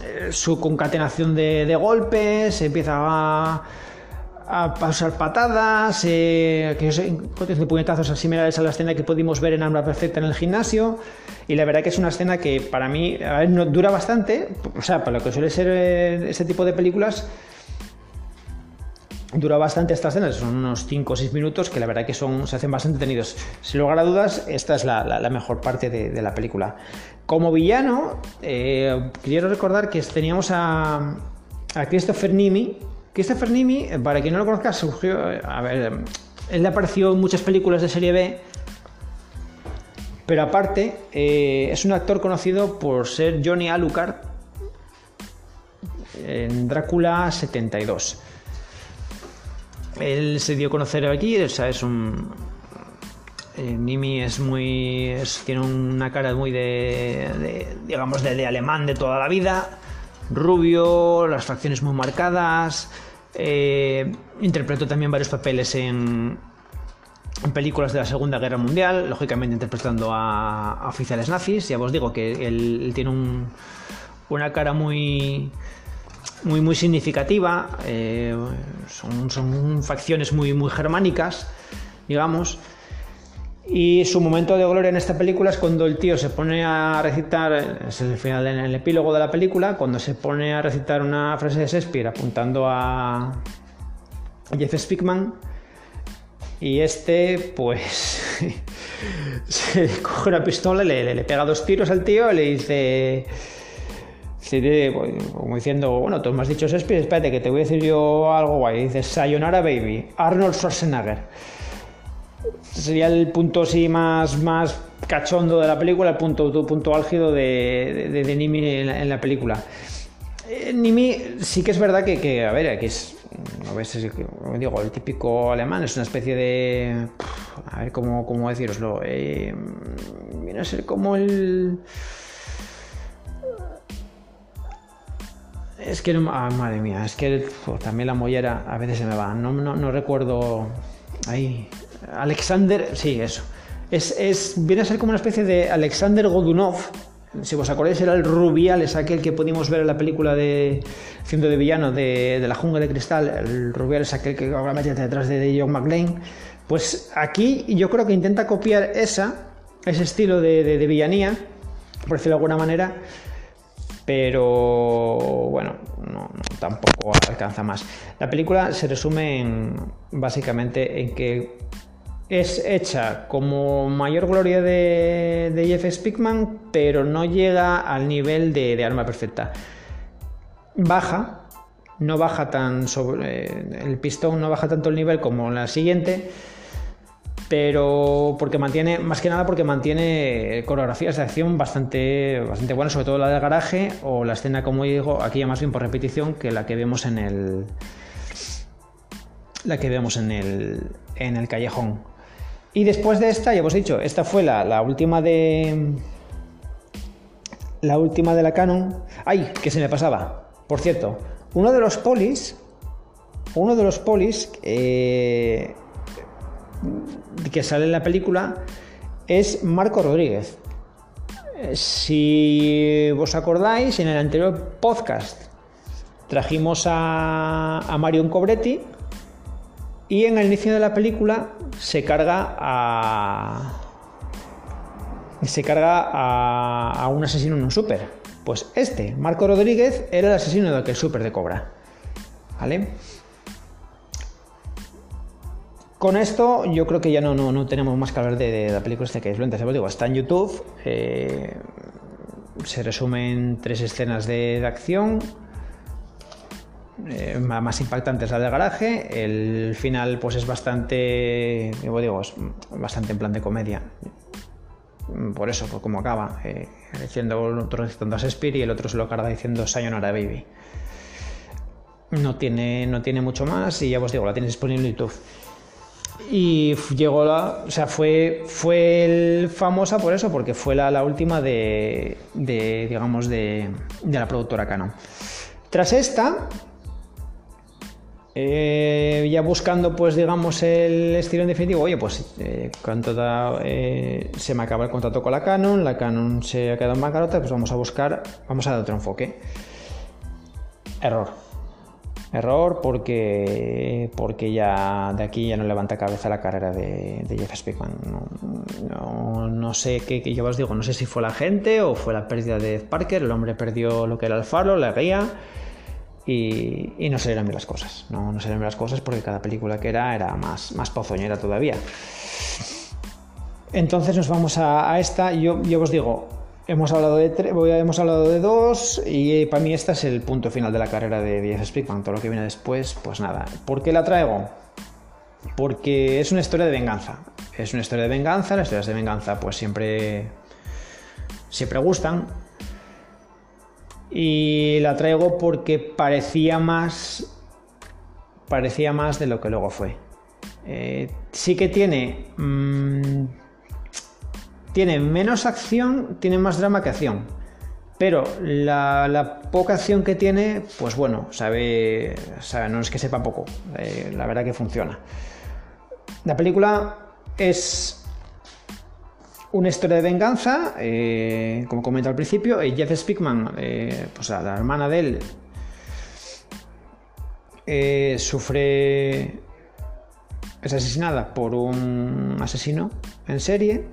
[0.05, 3.63] eh, su concatenación de, de golpes, se empieza a
[4.49, 9.63] a pasar patadas, eh, que de puñetazos similares a la escena que pudimos ver en
[9.63, 10.99] Arma Perfecta en el gimnasio.
[11.49, 13.19] Y la verdad que es una escena que para mí
[13.69, 17.29] dura bastante, o sea, para lo que suele ser eh, este tipo de películas,
[19.33, 22.47] dura bastante esta escena, son unos 5 o 6 minutos que la verdad que son,
[22.47, 23.37] se hacen bastante tenidos.
[23.61, 26.77] Sin lugar a dudas, esta es la, mejor parte de, de, la película.
[27.27, 31.17] Como villano, eh, quiero recordar que teníamos a,
[31.75, 32.79] a Christopher Nimi,
[33.17, 35.19] Christopher Nimi, para quien no lo conozca, surgió.
[35.43, 36.01] A ver,
[36.51, 38.39] él le apareció en muchas películas de serie B.
[40.27, 44.17] Pero aparte, eh, es un actor conocido por ser Johnny Alucard
[46.27, 48.21] en Drácula 72.
[49.99, 52.35] Él se dio a conocer aquí, o sea, es un.
[53.57, 55.17] Eh, Nimi es muy.
[55.47, 57.31] Tiene una cara muy de.
[57.39, 59.79] de digamos, de, de alemán de toda la vida
[60.31, 62.91] rubio, las facciones muy marcadas.
[63.39, 66.39] Eh, interpretó también varios papeles en,
[67.53, 71.69] películas de la Segunda Guerra Mundial, lógicamente interpretando a, oficiales nazis.
[71.69, 73.47] Ya os digo que él, él tiene un,
[74.29, 75.51] una cara muy,
[76.45, 77.69] muy, muy significativa.
[77.85, 78.35] Eh,
[78.89, 81.49] son, son, facciones muy, muy germánicas,
[82.09, 82.59] digamos.
[83.69, 87.01] Y su momento de gloria en esta película es cuando el tío se pone a
[87.03, 91.03] recitar, es el final en el epílogo de la película, cuando se pone a recitar
[91.03, 93.43] una frase de Shakespeare apuntando a
[94.57, 95.35] Jeff Speakman.
[96.61, 98.23] Y este, pues,
[99.49, 103.27] se coge una pistola, le, le, pega dos tiros al tío y le dice,
[105.33, 108.33] como diciendo, bueno, tú me has dicho Shakespeare, espérate que te voy a decir yo
[108.33, 108.79] algo guay.
[108.79, 111.19] Y dice, Sayonara Baby, Arnold Schwarzenegger
[112.77, 118.23] sería el punto sí más, más cachondo de la película, el punto, punto álgido de,
[118.25, 119.63] de, Nimi en la, película.
[120.49, 123.17] Eh, Nimi sí que es verdad que, que a ver, aquí es,
[123.71, 127.09] a veces, como digo, el típico alemán es una especie de,
[127.71, 129.55] a ver cómo, cómo deciroslo, eh,
[130.43, 131.79] viene a ser como el...
[135.79, 139.05] Es que, no, ah, madre mía, es que oh, también la mollera a veces se
[139.05, 140.67] me va, no, no, no recuerdo
[141.29, 141.69] ahí,
[142.13, 143.43] Alexander, sí, eso.
[143.91, 146.77] Es, es, viene a ser como una especie de Alexander Godunov.
[147.43, 150.83] Si os acordáis, era el Rubial, es aquel que pudimos ver en la película de
[151.25, 153.29] Ciento de Villano de, La Jungla de Cristal.
[153.29, 156.21] El Rubial es aquel que ahora mete detrás de, John McLean.
[156.67, 159.49] Pues aquí yo creo que intenta copiar esa,
[159.85, 161.37] ese estilo de, villanía,
[162.09, 162.95] por decirlo de alguna manera,
[164.05, 167.85] pero bueno, no, no, tampoco alcanza más.
[168.19, 169.77] La película se resume en,
[170.11, 171.59] básicamente en que
[172.29, 179.07] es hecha como mayor gloria de, Jeff Speakman, pero no llega al nivel de, Arma
[179.07, 179.53] Perfecta.
[180.75, 181.43] Baja,
[181.99, 183.47] no baja tan sobre.
[183.47, 186.31] El pistón no baja tanto el nivel como la siguiente,
[187.49, 193.07] pero porque mantiene, más que nada porque mantiene coreografías de acción bastante, bastante buenas, sobre
[193.07, 196.35] todo la del garaje o la escena, como digo, aquí ya más bien por repetición
[196.35, 197.67] que la que vemos en el.
[199.65, 202.16] La que vemos en el, en el callejón.
[202.77, 205.95] Y después de esta, ya os he dicho, esta fue la, la, última de.
[207.81, 209.03] La última de la Canon.
[209.25, 209.51] ¡Ay!
[209.63, 210.51] Que se me pasaba.
[210.67, 211.17] Por cierto,
[211.55, 212.55] uno de los polis.
[213.55, 215.75] Uno de los polis eh,
[217.51, 218.57] que sale en la película
[219.27, 220.59] es Marco Rodríguez.
[221.73, 225.45] Si os acordáis, en el anterior podcast
[226.29, 228.83] trajimos a, a Marion Cobretti
[230.09, 233.83] Y en el inicio de la película se carga a.
[235.43, 238.09] Se carga a, un asesino en un súper.
[238.45, 241.73] Pues este, Marco Rodríguez, era el asesino de aquel súper de Cobra.
[242.61, 242.89] ¿Vale?
[245.99, 248.81] Con esto yo creo que ya no, no, no tenemos más que hablar de, la
[248.81, 249.61] película este que es Luentes.
[249.61, 250.65] Digo, está en YouTube.
[250.85, 251.57] eh,
[252.65, 255.21] se resumen tres escenas de acción.
[257.09, 259.23] Eh, más impactante es la del garaje.
[259.23, 261.73] El final, pues es bastante.
[261.83, 262.33] Digo, digo, es
[262.71, 263.83] bastante en plan de comedia.
[265.35, 266.41] Por eso, por cómo acaba.
[266.45, 266.69] eh,
[267.01, 270.45] diciendo otro recitando a Shakespeare y el otro se lo carga diciendo Sayonara Baby.
[272.11, 275.13] No tiene, no tiene mucho más y ya os digo, la tienes disponible en YouTube.
[276.31, 277.65] Y llegó la.
[277.67, 283.29] O sea, fue, fue famosa por eso, porque fue la, la última de, de, digamos,
[283.29, 283.69] de,
[284.03, 284.93] de la productora Canon.
[285.71, 286.49] Tras esta,
[288.39, 292.71] eh, ya buscando, pues, digamos, el estilo en definitivo, oye, pues, eh,
[293.03, 296.97] toda, eh, se me acaba el contrato con la Canon, la Canon se ha quedado
[296.97, 299.39] en bancarrota, pues vamos a buscar, vamos a dar otro enfoque.
[301.01, 301.31] Error.
[302.31, 307.93] Error porque, porque ya de aquí ya no levanta cabeza la carrera de, Jeff Speakman.
[308.91, 311.95] No, no, sé qué, qué- yo os digo, no sé si fue la gente o
[311.95, 313.23] fue la pérdida de Ed Parker.
[313.23, 315.27] El hombre perdió lo que era el faro, la guía
[316.27, 318.07] y, y no salieron bien las cosas.
[318.11, 321.37] No, no salieron bien las cosas porque cada película que era era más, más pozoñera
[321.39, 321.77] todavía.
[323.73, 325.33] Entonces nos vamos a, esta.
[325.33, 326.29] Yo, yo os digo,
[326.67, 330.05] hemos hablado de tre- voy a- hemos hablado de dos y para mí esta es
[330.05, 332.03] el punto final de la carrera de Jeff Speakman.
[332.03, 333.45] Todo lo que viene después, pues nada.
[333.65, 334.49] ¿Por qué la traigo?
[335.57, 337.19] Porque es una historia de venganza.
[337.57, 338.57] Es una historia de venganza.
[338.57, 340.29] Las historias de venganza, pues siempre
[341.51, 342.27] siempre gustan.
[344.11, 347.33] Y la traigo porque parecía más
[348.49, 349.97] parecía más de lo que luego fue.
[350.67, 353.25] Eh, sí que tiene mm,
[354.73, 357.25] tiene menos acción, tiene más drama que acción.
[357.99, 363.23] Pero la, la poca acción que tiene, pues bueno, sabe, sabe no es que sepa
[363.23, 363.47] poco,
[363.79, 364.99] eh, la verdad que funciona.
[366.27, 366.95] La película
[367.39, 367.96] es
[369.57, 374.55] una historia de venganza, eh, como comenté al principio, eh, Jeff Speakman, eh, pues la,
[374.55, 375.19] hermana de él,
[377.67, 379.41] eh, sufre,
[380.63, 382.91] es asesinada por un asesino
[383.27, 383.87] en serie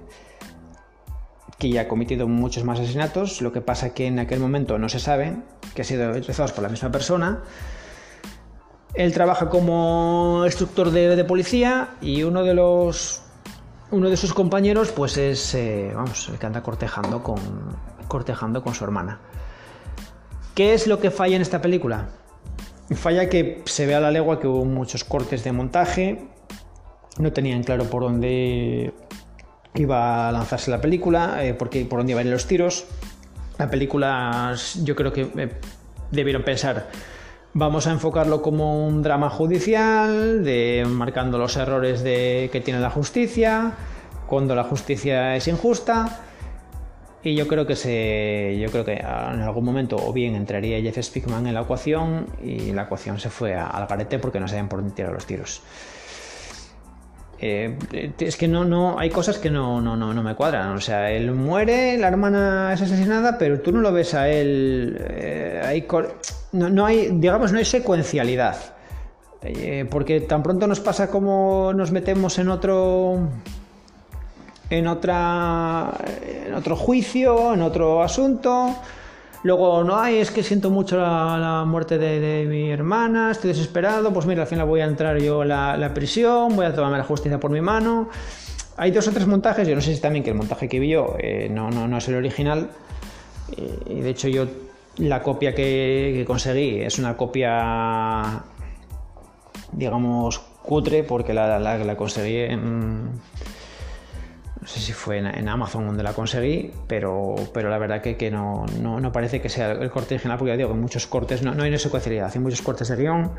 [1.58, 4.90] que ya ha cometido muchos más asesinatos, lo que pasa que en aquel momento no
[4.90, 5.38] se sabe
[5.74, 7.42] que ha sido realizados por la misma persona.
[8.96, 13.23] Él trabaja como instructor de policía y uno de los
[13.94, 17.38] uno de sus compañeros pues es eh, vamos el que anda cortejando con
[18.08, 19.20] cortejando con su hermana.
[20.56, 22.10] ¿Qué es lo que falla en esta película?
[22.96, 26.28] Falla que se ve a la legua que hubo muchos cortes de montaje,
[27.18, 28.94] no tenían claro por dónde
[29.76, 32.86] iba a lanzarse la película, eh, porque, por dónde iban los tiros.
[33.58, 35.50] La película, yo creo que eh,
[36.12, 36.90] debieron pensar,
[37.54, 42.90] vamos a enfocarlo como un drama judicial, de marcando los errores de, que tiene la
[42.90, 43.74] justicia,
[44.28, 46.22] cuando la justicia es injusta.
[47.26, 51.02] Y yo creo que se, yo creo que en algún momento o bien entraría Jeff
[51.02, 54.80] Speakman en la ecuación y la ecuación se fue al garete porque no sabían por
[54.80, 55.62] dónde tirar los tiros.
[57.40, 57.78] Eh,
[58.20, 60.72] es que no, no, hay cosas que no, no, no, no me cuadran.
[60.72, 64.98] O sea, él muere, la hermana es asesinada, pero tú no lo ves a él.
[65.00, 65.62] eh,
[66.54, 68.56] no, no hay, digamos, no hay secuencialidad.
[69.42, 73.20] Eh, porque tan pronto nos pasa como nos metemos en otro.
[74.70, 75.94] En otra.
[76.48, 78.76] En otro juicio, en otro asunto.
[79.44, 84.14] Luego, no hay, es que siento mucho la, muerte de, de mi hermana, estoy desesperado,
[84.14, 86.98] pues mira, al final voy a entrar yo a la, la prisión, voy a tomarme
[86.98, 88.08] la justicia por mi mano.
[88.78, 90.90] Hay dos o tres montajes, yo no sé si también que el montaje que vi
[90.90, 92.70] yo eh, no, no, no es el original,
[93.58, 94.48] eh, y de hecho yo
[94.98, 98.44] la copia que, que conseguí es una copia,
[99.72, 103.22] digamos, cutre, porque la, la, la conseguí en
[104.64, 108.32] no sé si fue en, Amazon donde la conseguí, pero, pero la verdad que, que
[108.32, 111.42] no, no, no parece que sea el corte original, porque ya digo, en muchos cortes
[111.42, 113.32] no, no hay una secuencialidad, hay muchos cortes de guion.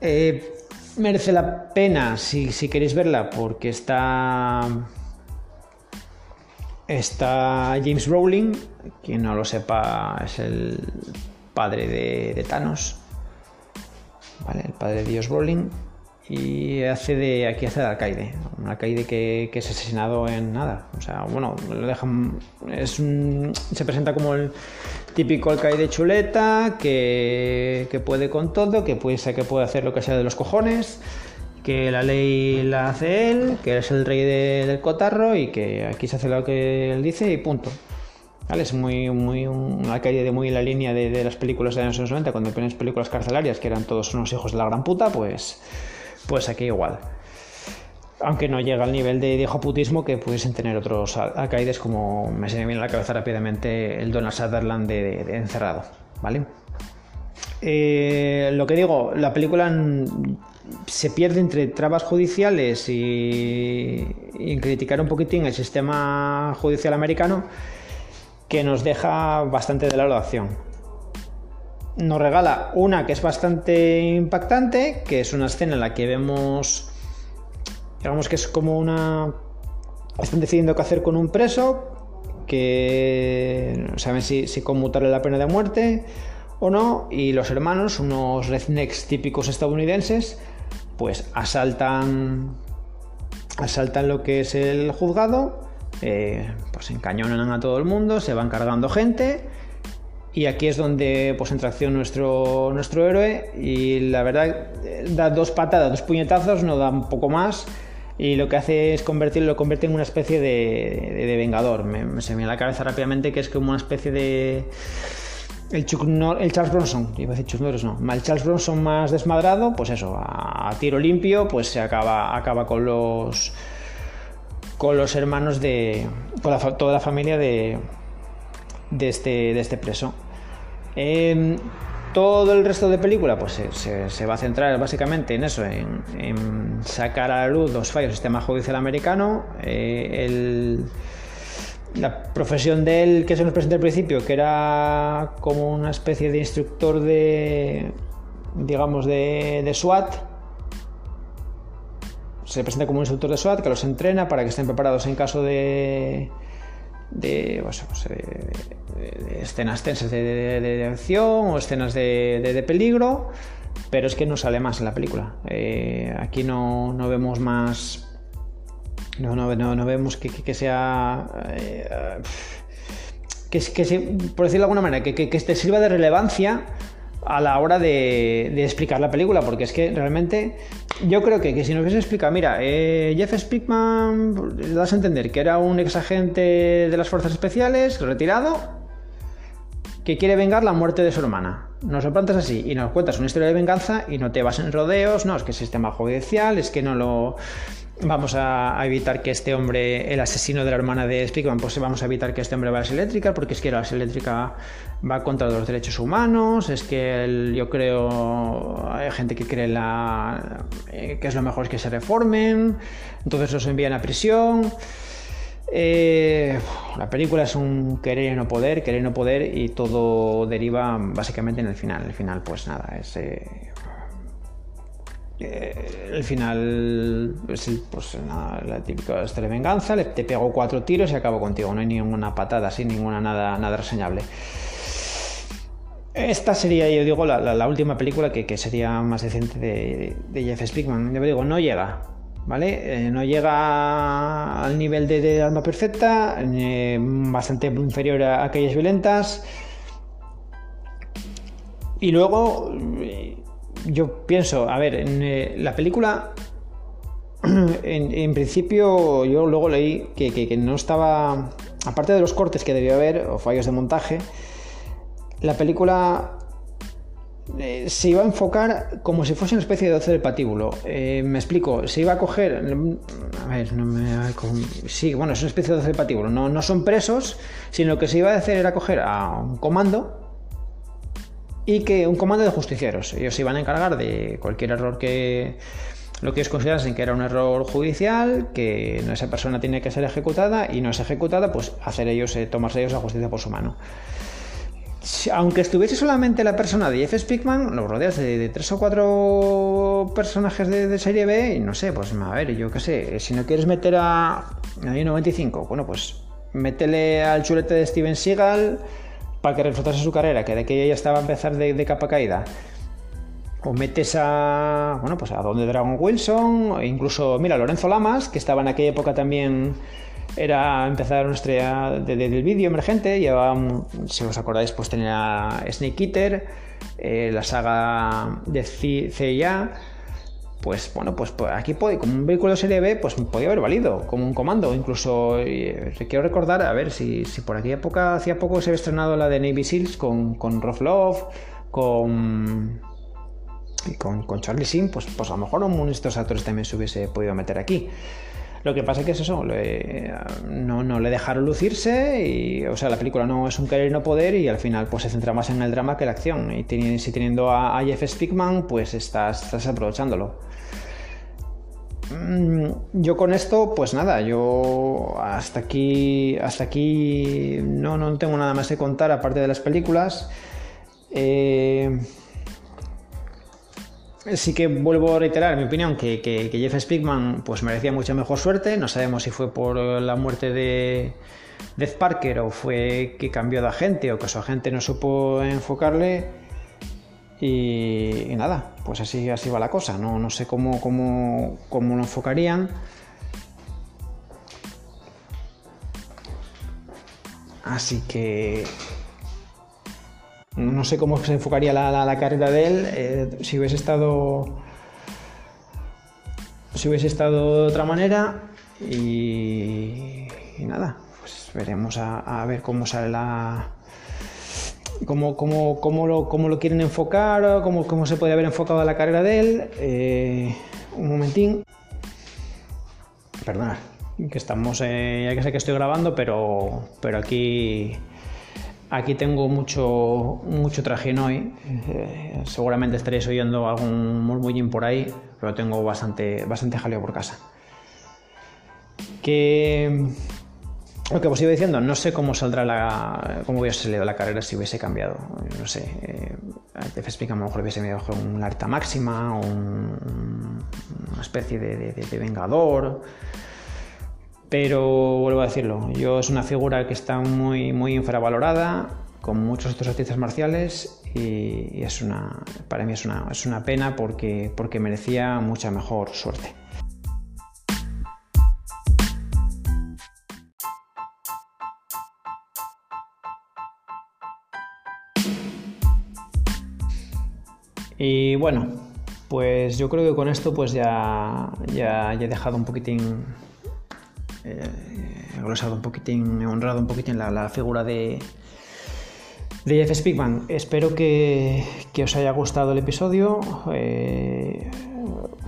[0.00, 0.54] Eh,
[0.98, 4.68] merece la pena si, si queréis verla, porque está.
[6.86, 8.52] Está James Rowling,
[9.02, 10.78] quien no lo sepa, es el
[11.54, 12.96] padre de, Thanos,
[14.46, 14.64] ¿vale?
[14.66, 15.70] el padre de Dios Rowling.
[16.28, 20.86] Y hace de aquí hace de alcaide un alcaide que, que es asesinado en nada.
[20.96, 22.38] O sea bueno lo dejan
[22.72, 24.50] es un, se presenta como el
[25.14, 30.00] típico alcaide chuleta que, que puede con todo que puede que puede hacer lo que
[30.00, 30.98] sea de los cojones
[31.64, 35.86] que la ley la hace él, que es el rey de- del cotarro y que
[35.86, 37.70] aquí se hace lo que él dice y punto.
[38.48, 38.62] ¿Vale?
[38.62, 42.50] Es muy, muy una de muy la línea de, las películas de años 90, cuando
[42.50, 45.62] pones películas carcelarias que eran todos unos hijos de la gran puta, pues,
[46.28, 46.98] pues aquí igual.
[48.20, 52.50] Aunque no llega al nivel de hijoputismo que pudiesen tener otros al- alcaides, como me
[52.50, 55.84] se me viene a la cabeza rápidamente el Donald Sutherland de, Encerrado.
[56.20, 56.42] ¿Vale?
[57.62, 59.70] Eh, lo que digo, la película
[60.86, 64.06] se pierde entre trabas judiciales y,
[64.38, 67.44] y criticar un poquitín el sistema judicial americano
[68.48, 70.56] que nos deja bastante de la acción.
[71.96, 76.90] Nos regala una que es bastante impactante, que es una escena en la que vemos,
[77.98, 79.34] digamos que es como una...
[80.20, 81.94] Están decidiendo qué hacer con un preso,
[82.46, 86.04] que no saben si, si conmutarle la pena de muerte
[86.60, 90.38] o no, y los hermanos, unos rednecks típicos estadounidenses,
[90.96, 92.54] pues asaltan,
[93.58, 95.68] asaltan lo que es el juzgado,
[96.02, 99.44] eh, pues encañonan a todo el mundo, se van cargando gente.
[100.32, 105.30] Y aquí es donde pues entra acción nuestro, nuestro héroe y la verdad eh, da
[105.30, 107.66] dos patadas, dos puñetazos, no da un poco más
[108.18, 111.84] y lo que hace es convertirlo, lo convierte en una especie de, de- vengador.
[111.84, 114.64] Me, se me viene la cabeza rápidamente que es como una especie de...
[115.74, 117.98] El, Chuck Nor- el Charles Bronson, iba a decir Chuck Norris, no.
[118.12, 122.84] El Charles Bronson más desmadrado, pues eso, a, tiro limpio, pues se acaba, acaba con
[122.84, 123.52] los
[124.78, 126.06] con los hermanos de
[126.42, 127.78] con toda la familia de,
[128.90, 130.14] de, este, de este preso.
[130.96, 131.56] Em,
[132.12, 136.80] todo el resto de película pues se, va a centrar básicamente en eso, en, en
[136.84, 140.84] sacar a la luz los fallos del sistema judicial americano, eh, el-
[141.94, 146.30] la profesión de él que se nos presenta al principio, que era como una especie
[146.32, 147.92] de instructor de,
[148.56, 150.14] digamos, de, de SWAT,
[152.44, 155.14] se presenta como un instructor de SWAT que los entrena para que estén preparados en
[155.14, 156.30] caso de
[157.10, 158.16] de, pues, pues, de-
[158.96, 163.30] de- escenas tensas de, acción o escenas de peligro
[163.90, 165.34] pero es que no sale más en la película.
[165.46, 168.03] Eh, aquí no, no vemos más
[169.18, 171.88] no, no, no, no vemos que, que- que sea eh,
[173.50, 173.84] que, que
[174.34, 176.62] por decirlo de alguna manera que, que, que te sirva de relevancia
[177.26, 180.56] a la hora de, de explicar la película, porque es que realmente
[181.08, 184.96] yo creo que, que si nos hubiese explicado, mira, eh, Jeff Speakman, le das a
[184.96, 186.40] entender que era un ex agente
[186.90, 188.58] de las fuerzas especiales, retirado,
[190.04, 191.68] que quiere vengar la muerte de su hermana.
[191.80, 194.58] Nos lo plantas así y nos cuentas una historia de venganza y no te vas
[194.58, 197.36] en rodeos, no, es que es sistema judicial, es que no lo...
[198.02, 202.02] Vamos a, evitar que este hombre, el asesino de la hermana de Speakman, pues vamos
[202.02, 204.54] a evitar que este hombre vaya a las eléctricas, porque es que la eléctrica
[205.08, 210.64] va contra los derechos humanos, es que el- yo creo, hay gente que cree la,
[210.92, 212.76] eh, que es lo mejor es que se reformen,
[213.22, 214.72] entonces los envían a prisión.
[215.72, 216.58] Eh,
[216.98, 220.98] la película es un querer y no poder, querer y no poder, y todo deriva
[221.00, 222.04] básicamente en el final.
[222.04, 223.16] El final, pues nada, es.
[223.16, 223.72] eh,
[225.40, 230.82] eh, el final es pues nada, la típica historia de venganza, le- te pego cuatro
[230.82, 234.22] tiros y acabo contigo, no hay ninguna patada así, ninguna nada, nada reseñable.
[236.14, 240.62] Esta sería, yo digo, la, la- la última película que, sería más decente de, Jeff
[240.64, 241.12] Speakman.
[241.12, 242.02] Yo digo, no llega,
[242.46, 243.06] ¿vale?
[243.06, 249.44] Eh, no llega al nivel de, de Alma Perfecta, eh, bastante inferior a aquellas violentas.
[251.98, 252.72] Y luego,
[253.86, 256.32] yo pienso, a ver, en eh, la película,
[257.82, 261.50] en, principio, yo luego leí que, no estaba,
[261.86, 264.18] aparte de los cortes que debió haber, o fallos de montaje,
[265.40, 266.38] la película
[267.58, 270.70] eh, se iba a enfocar como si fuese una especie de 12 del patíbulo.
[270.86, 272.56] Eh, me explico, se iba a coger.
[272.56, 274.32] A ver, no me.
[274.86, 276.30] Sí, bueno, es una especie de 12 del patíbulo.
[276.30, 277.38] No, no son presos,
[277.70, 280.23] sino que se iba a hacer era coger a un comando
[281.66, 283.14] y que un comando de justicieros.
[283.14, 285.56] Ellos se iban a encargar de cualquier error que
[286.20, 290.04] lo que ellos considerasen que era un error judicial, que esa persona tiene que ser
[290.04, 293.50] ejecutada y no es ejecutada, pues hacer ellos, eh, tomarse ellos la justicia por su
[293.50, 293.76] mano.
[295.34, 300.66] Aunque estuviese solamente la persona de Jeff Speakman, los rodeas de, tres o cuatro personajes
[300.68, 303.66] de, serie B, y no sé, pues a ver, yo qué sé, si no quieres
[303.66, 306.22] meter a, a 95, bueno, pues
[306.54, 308.78] métele al chulete de Steven Seagal
[309.44, 312.08] para que reflotase su carrera, que de que ella estaba a empezar de, de capa
[312.08, 312.44] caída.
[313.62, 318.38] O metes a, bueno, pues a Donde Dragon Wilson, e incluso, mira, Lorenzo Lamas, que
[318.38, 319.74] estaba en aquella época también,
[320.36, 323.54] era empezar una estrella de- de- del vídeo emergente, llevaba,
[324.06, 326.46] si os acordáis, pues tenía Snake Eater,
[326.96, 329.72] eh, la saga de CIA,
[330.60, 334.06] pues bueno, pues, pues aquí puede, como un vehículo serie B, pues podía haber valido,
[334.06, 334.74] como un comando.
[334.74, 339.16] Incluso eh, quiero recordar, a ver, si, por aquella época, hacía poco se había estrenado
[339.16, 341.24] la de Navy Seals con, con Rough Love,
[341.70, 342.80] con,
[343.98, 346.76] con, con Charlie Sim, pues, pues a lo mejor uno de estos actores también se
[346.76, 347.90] hubiese podido meter aquí.
[348.64, 349.44] Lo que pasa es que es eso,
[350.48, 353.90] no, no, le dejaron lucirse y, o sea, la película no es un querer y
[353.90, 356.50] no poder y al final pues se centra más en el drama que la acción.
[356.50, 360.40] Y si teniendo a, a Jeff Spickman, pues estás, estás aprovechándolo.
[362.10, 368.54] Mm, yo con esto, pues nada, yo hasta aquí, hasta aquí no, no tengo nada
[368.54, 370.30] más que contar aparte de las películas.
[371.10, 372.00] Eh,
[374.32, 378.76] sí que vuelvo a reiterar mi opinión que, Jeff Spickman pues merecía mucha mejor suerte.
[378.76, 381.12] No sabemos si fue por la muerte de
[381.76, 386.26] Death Parker o fue que cambió de agente o que su agente no supo enfocarle.
[387.40, 389.98] Y, nada, pues así, así va la cosa.
[389.98, 392.70] No, no sé cómo, cómo, cómo lo enfocarían.
[397.64, 398.64] Así que
[400.56, 404.46] no sé cómo se enfocaría la, carrera de él eh, si hubiese estado
[406.74, 408.42] si hubiese estado de otra manera
[408.80, 410.26] y,
[410.60, 413.70] nada pues veremos a, ver cómo sale la
[415.06, 418.96] cómo, cómo, cómo, lo, cómo lo quieren enfocar cómo, cómo se puede haber enfocado la
[418.96, 419.70] carrera de él.
[419.78, 420.56] Eh,
[420.96, 421.64] un momentín.
[423.44, 423.78] Perdona
[424.30, 427.96] que estamos eh, ya que sé que estoy grabando pero pero aquí
[428.94, 431.52] Aquí tengo mucho, mucho trajín hoy.
[431.88, 437.36] Eh, seguramente estaréis oyendo algún murmullín por ahí, pero tengo bastante, bastante jaleo por casa.
[439.20, 440.06] Que
[441.10, 443.42] lo que os iba diciendo, no sé cómo saldrá la.
[443.44, 445.16] cómo hubiese salido la carrera si hubiese cambiado.
[445.58, 445.90] No sé.
[446.02, 446.36] Eh,
[446.94, 450.62] explica a lo mejor hubiese mejor un alta máxima, un,
[451.12, 453.02] una especie de vengador.
[454.48, 458.90] Pero vuelvo a decirlo, yo es una figura que está muy, muy infravalorada,
[459.20, 463.96] con muchos otros artistas marciales, y, es una, para mí es una, es una pena
[463.96, 466.54] porque, porque merecía mucha mejor suerte.
[477.96, 478.66] Y bueno,
[479.28, 483.24] pues yo creo que con esto pues ya, ya, ya he dejado un poquitín
[484.44, 484.60] eh,
[485.42, 488.18] glosado un poquitín, he honrado un poquitín la, la figura de,
[489.64, 490.44] de Jeff Speakman.
[490.48, 491.64] Espero que,
[492.02, 493.40] os haya gustado el episodio.
[493.72, 494.70] Eh,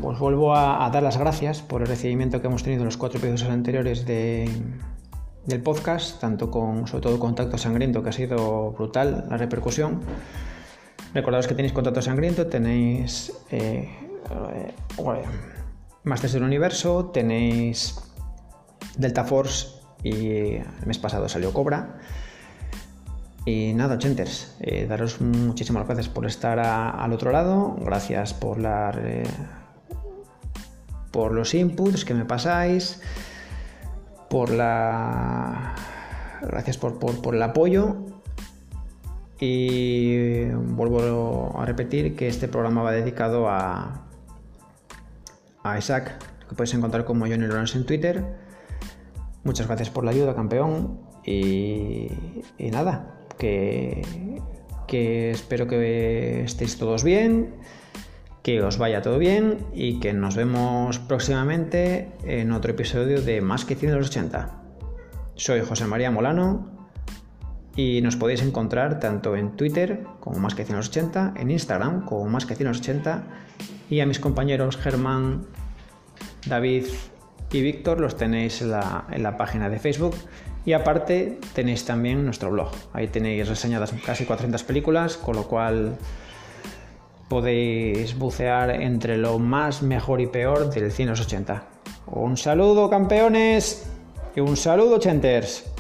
[0.02, 3.18] os vuelvo a, dar las gracias por el recibimiento que hemos tenido en los cuatro
[3.18, 4.48] episodios anteriores de,
[5.44, 10.00] del podcast, tanto con, sobre todo Contacto Sangriento, que ha sido brutal la repercusión.
[11.14, 13.88] Recordaos que tenéis Contacto Sangriento, tenéis eh,
[14.30, 15.24] eh,
[16.04, 18.05] Masters del Universo, tenéis
[18.96, 19.68] Delta Force
[20.02, 21.98] y el mes pasado salió Cobra.
[23.44, 28.92] Y nada, Chenters, eh, daros muchísimas gracias por estar al otro lado, gracias por, la,
[31.12, 33.00] por los inputs que me pasáis,
[34.28, 35.74] por la...
[36.42, 37.96] Gracias por, por, el apoyo.
[39.38, 44.06] Y vuelvo a repetir que este programa va dedicado a,
[45.62, 46.18] a Isaac,
[46.48, 48.45] que podéis encontrar como Johnny Lawrence en Twitter
[49.46, 50.98] Muchas gracias por la ayuda, campeón.
[51.24, 52.08] Y,
[52.58, 54.02] nada, que,
[54.88, 57.54] que espero que estéis todos bien,
[58.42, 63.64] que os vaya todo bien y que nos vemos próximamente en otro episodio de Más
[63.64, 64.50] que 180.
[65.36, 66.88] Soy José María Molano
[67.76, 72.46] y nos podéis encontrar tanto en Twitter como Más que 180, en Instagram como Más
[72.46, 73.22] que 180
[73.90, 75.46] y a mis compañeros Germán,
[76.48, 76.86] David
[77.52, 80.14] y Víctor los tenéis en la, página de Facebook.
[80.64, 82.70] Y aparte tenéis también nuestro blog.
[82.92, 85.96] Ahí tenéis reseñadas casi 400 películas, con lo cual
[87.28, 91.62] podéis bucear entre lo más mejor y peor del cine 80.
[92.06, 93.88] Un saludo campeones
[94.34, 95.75] y un saludo chenters.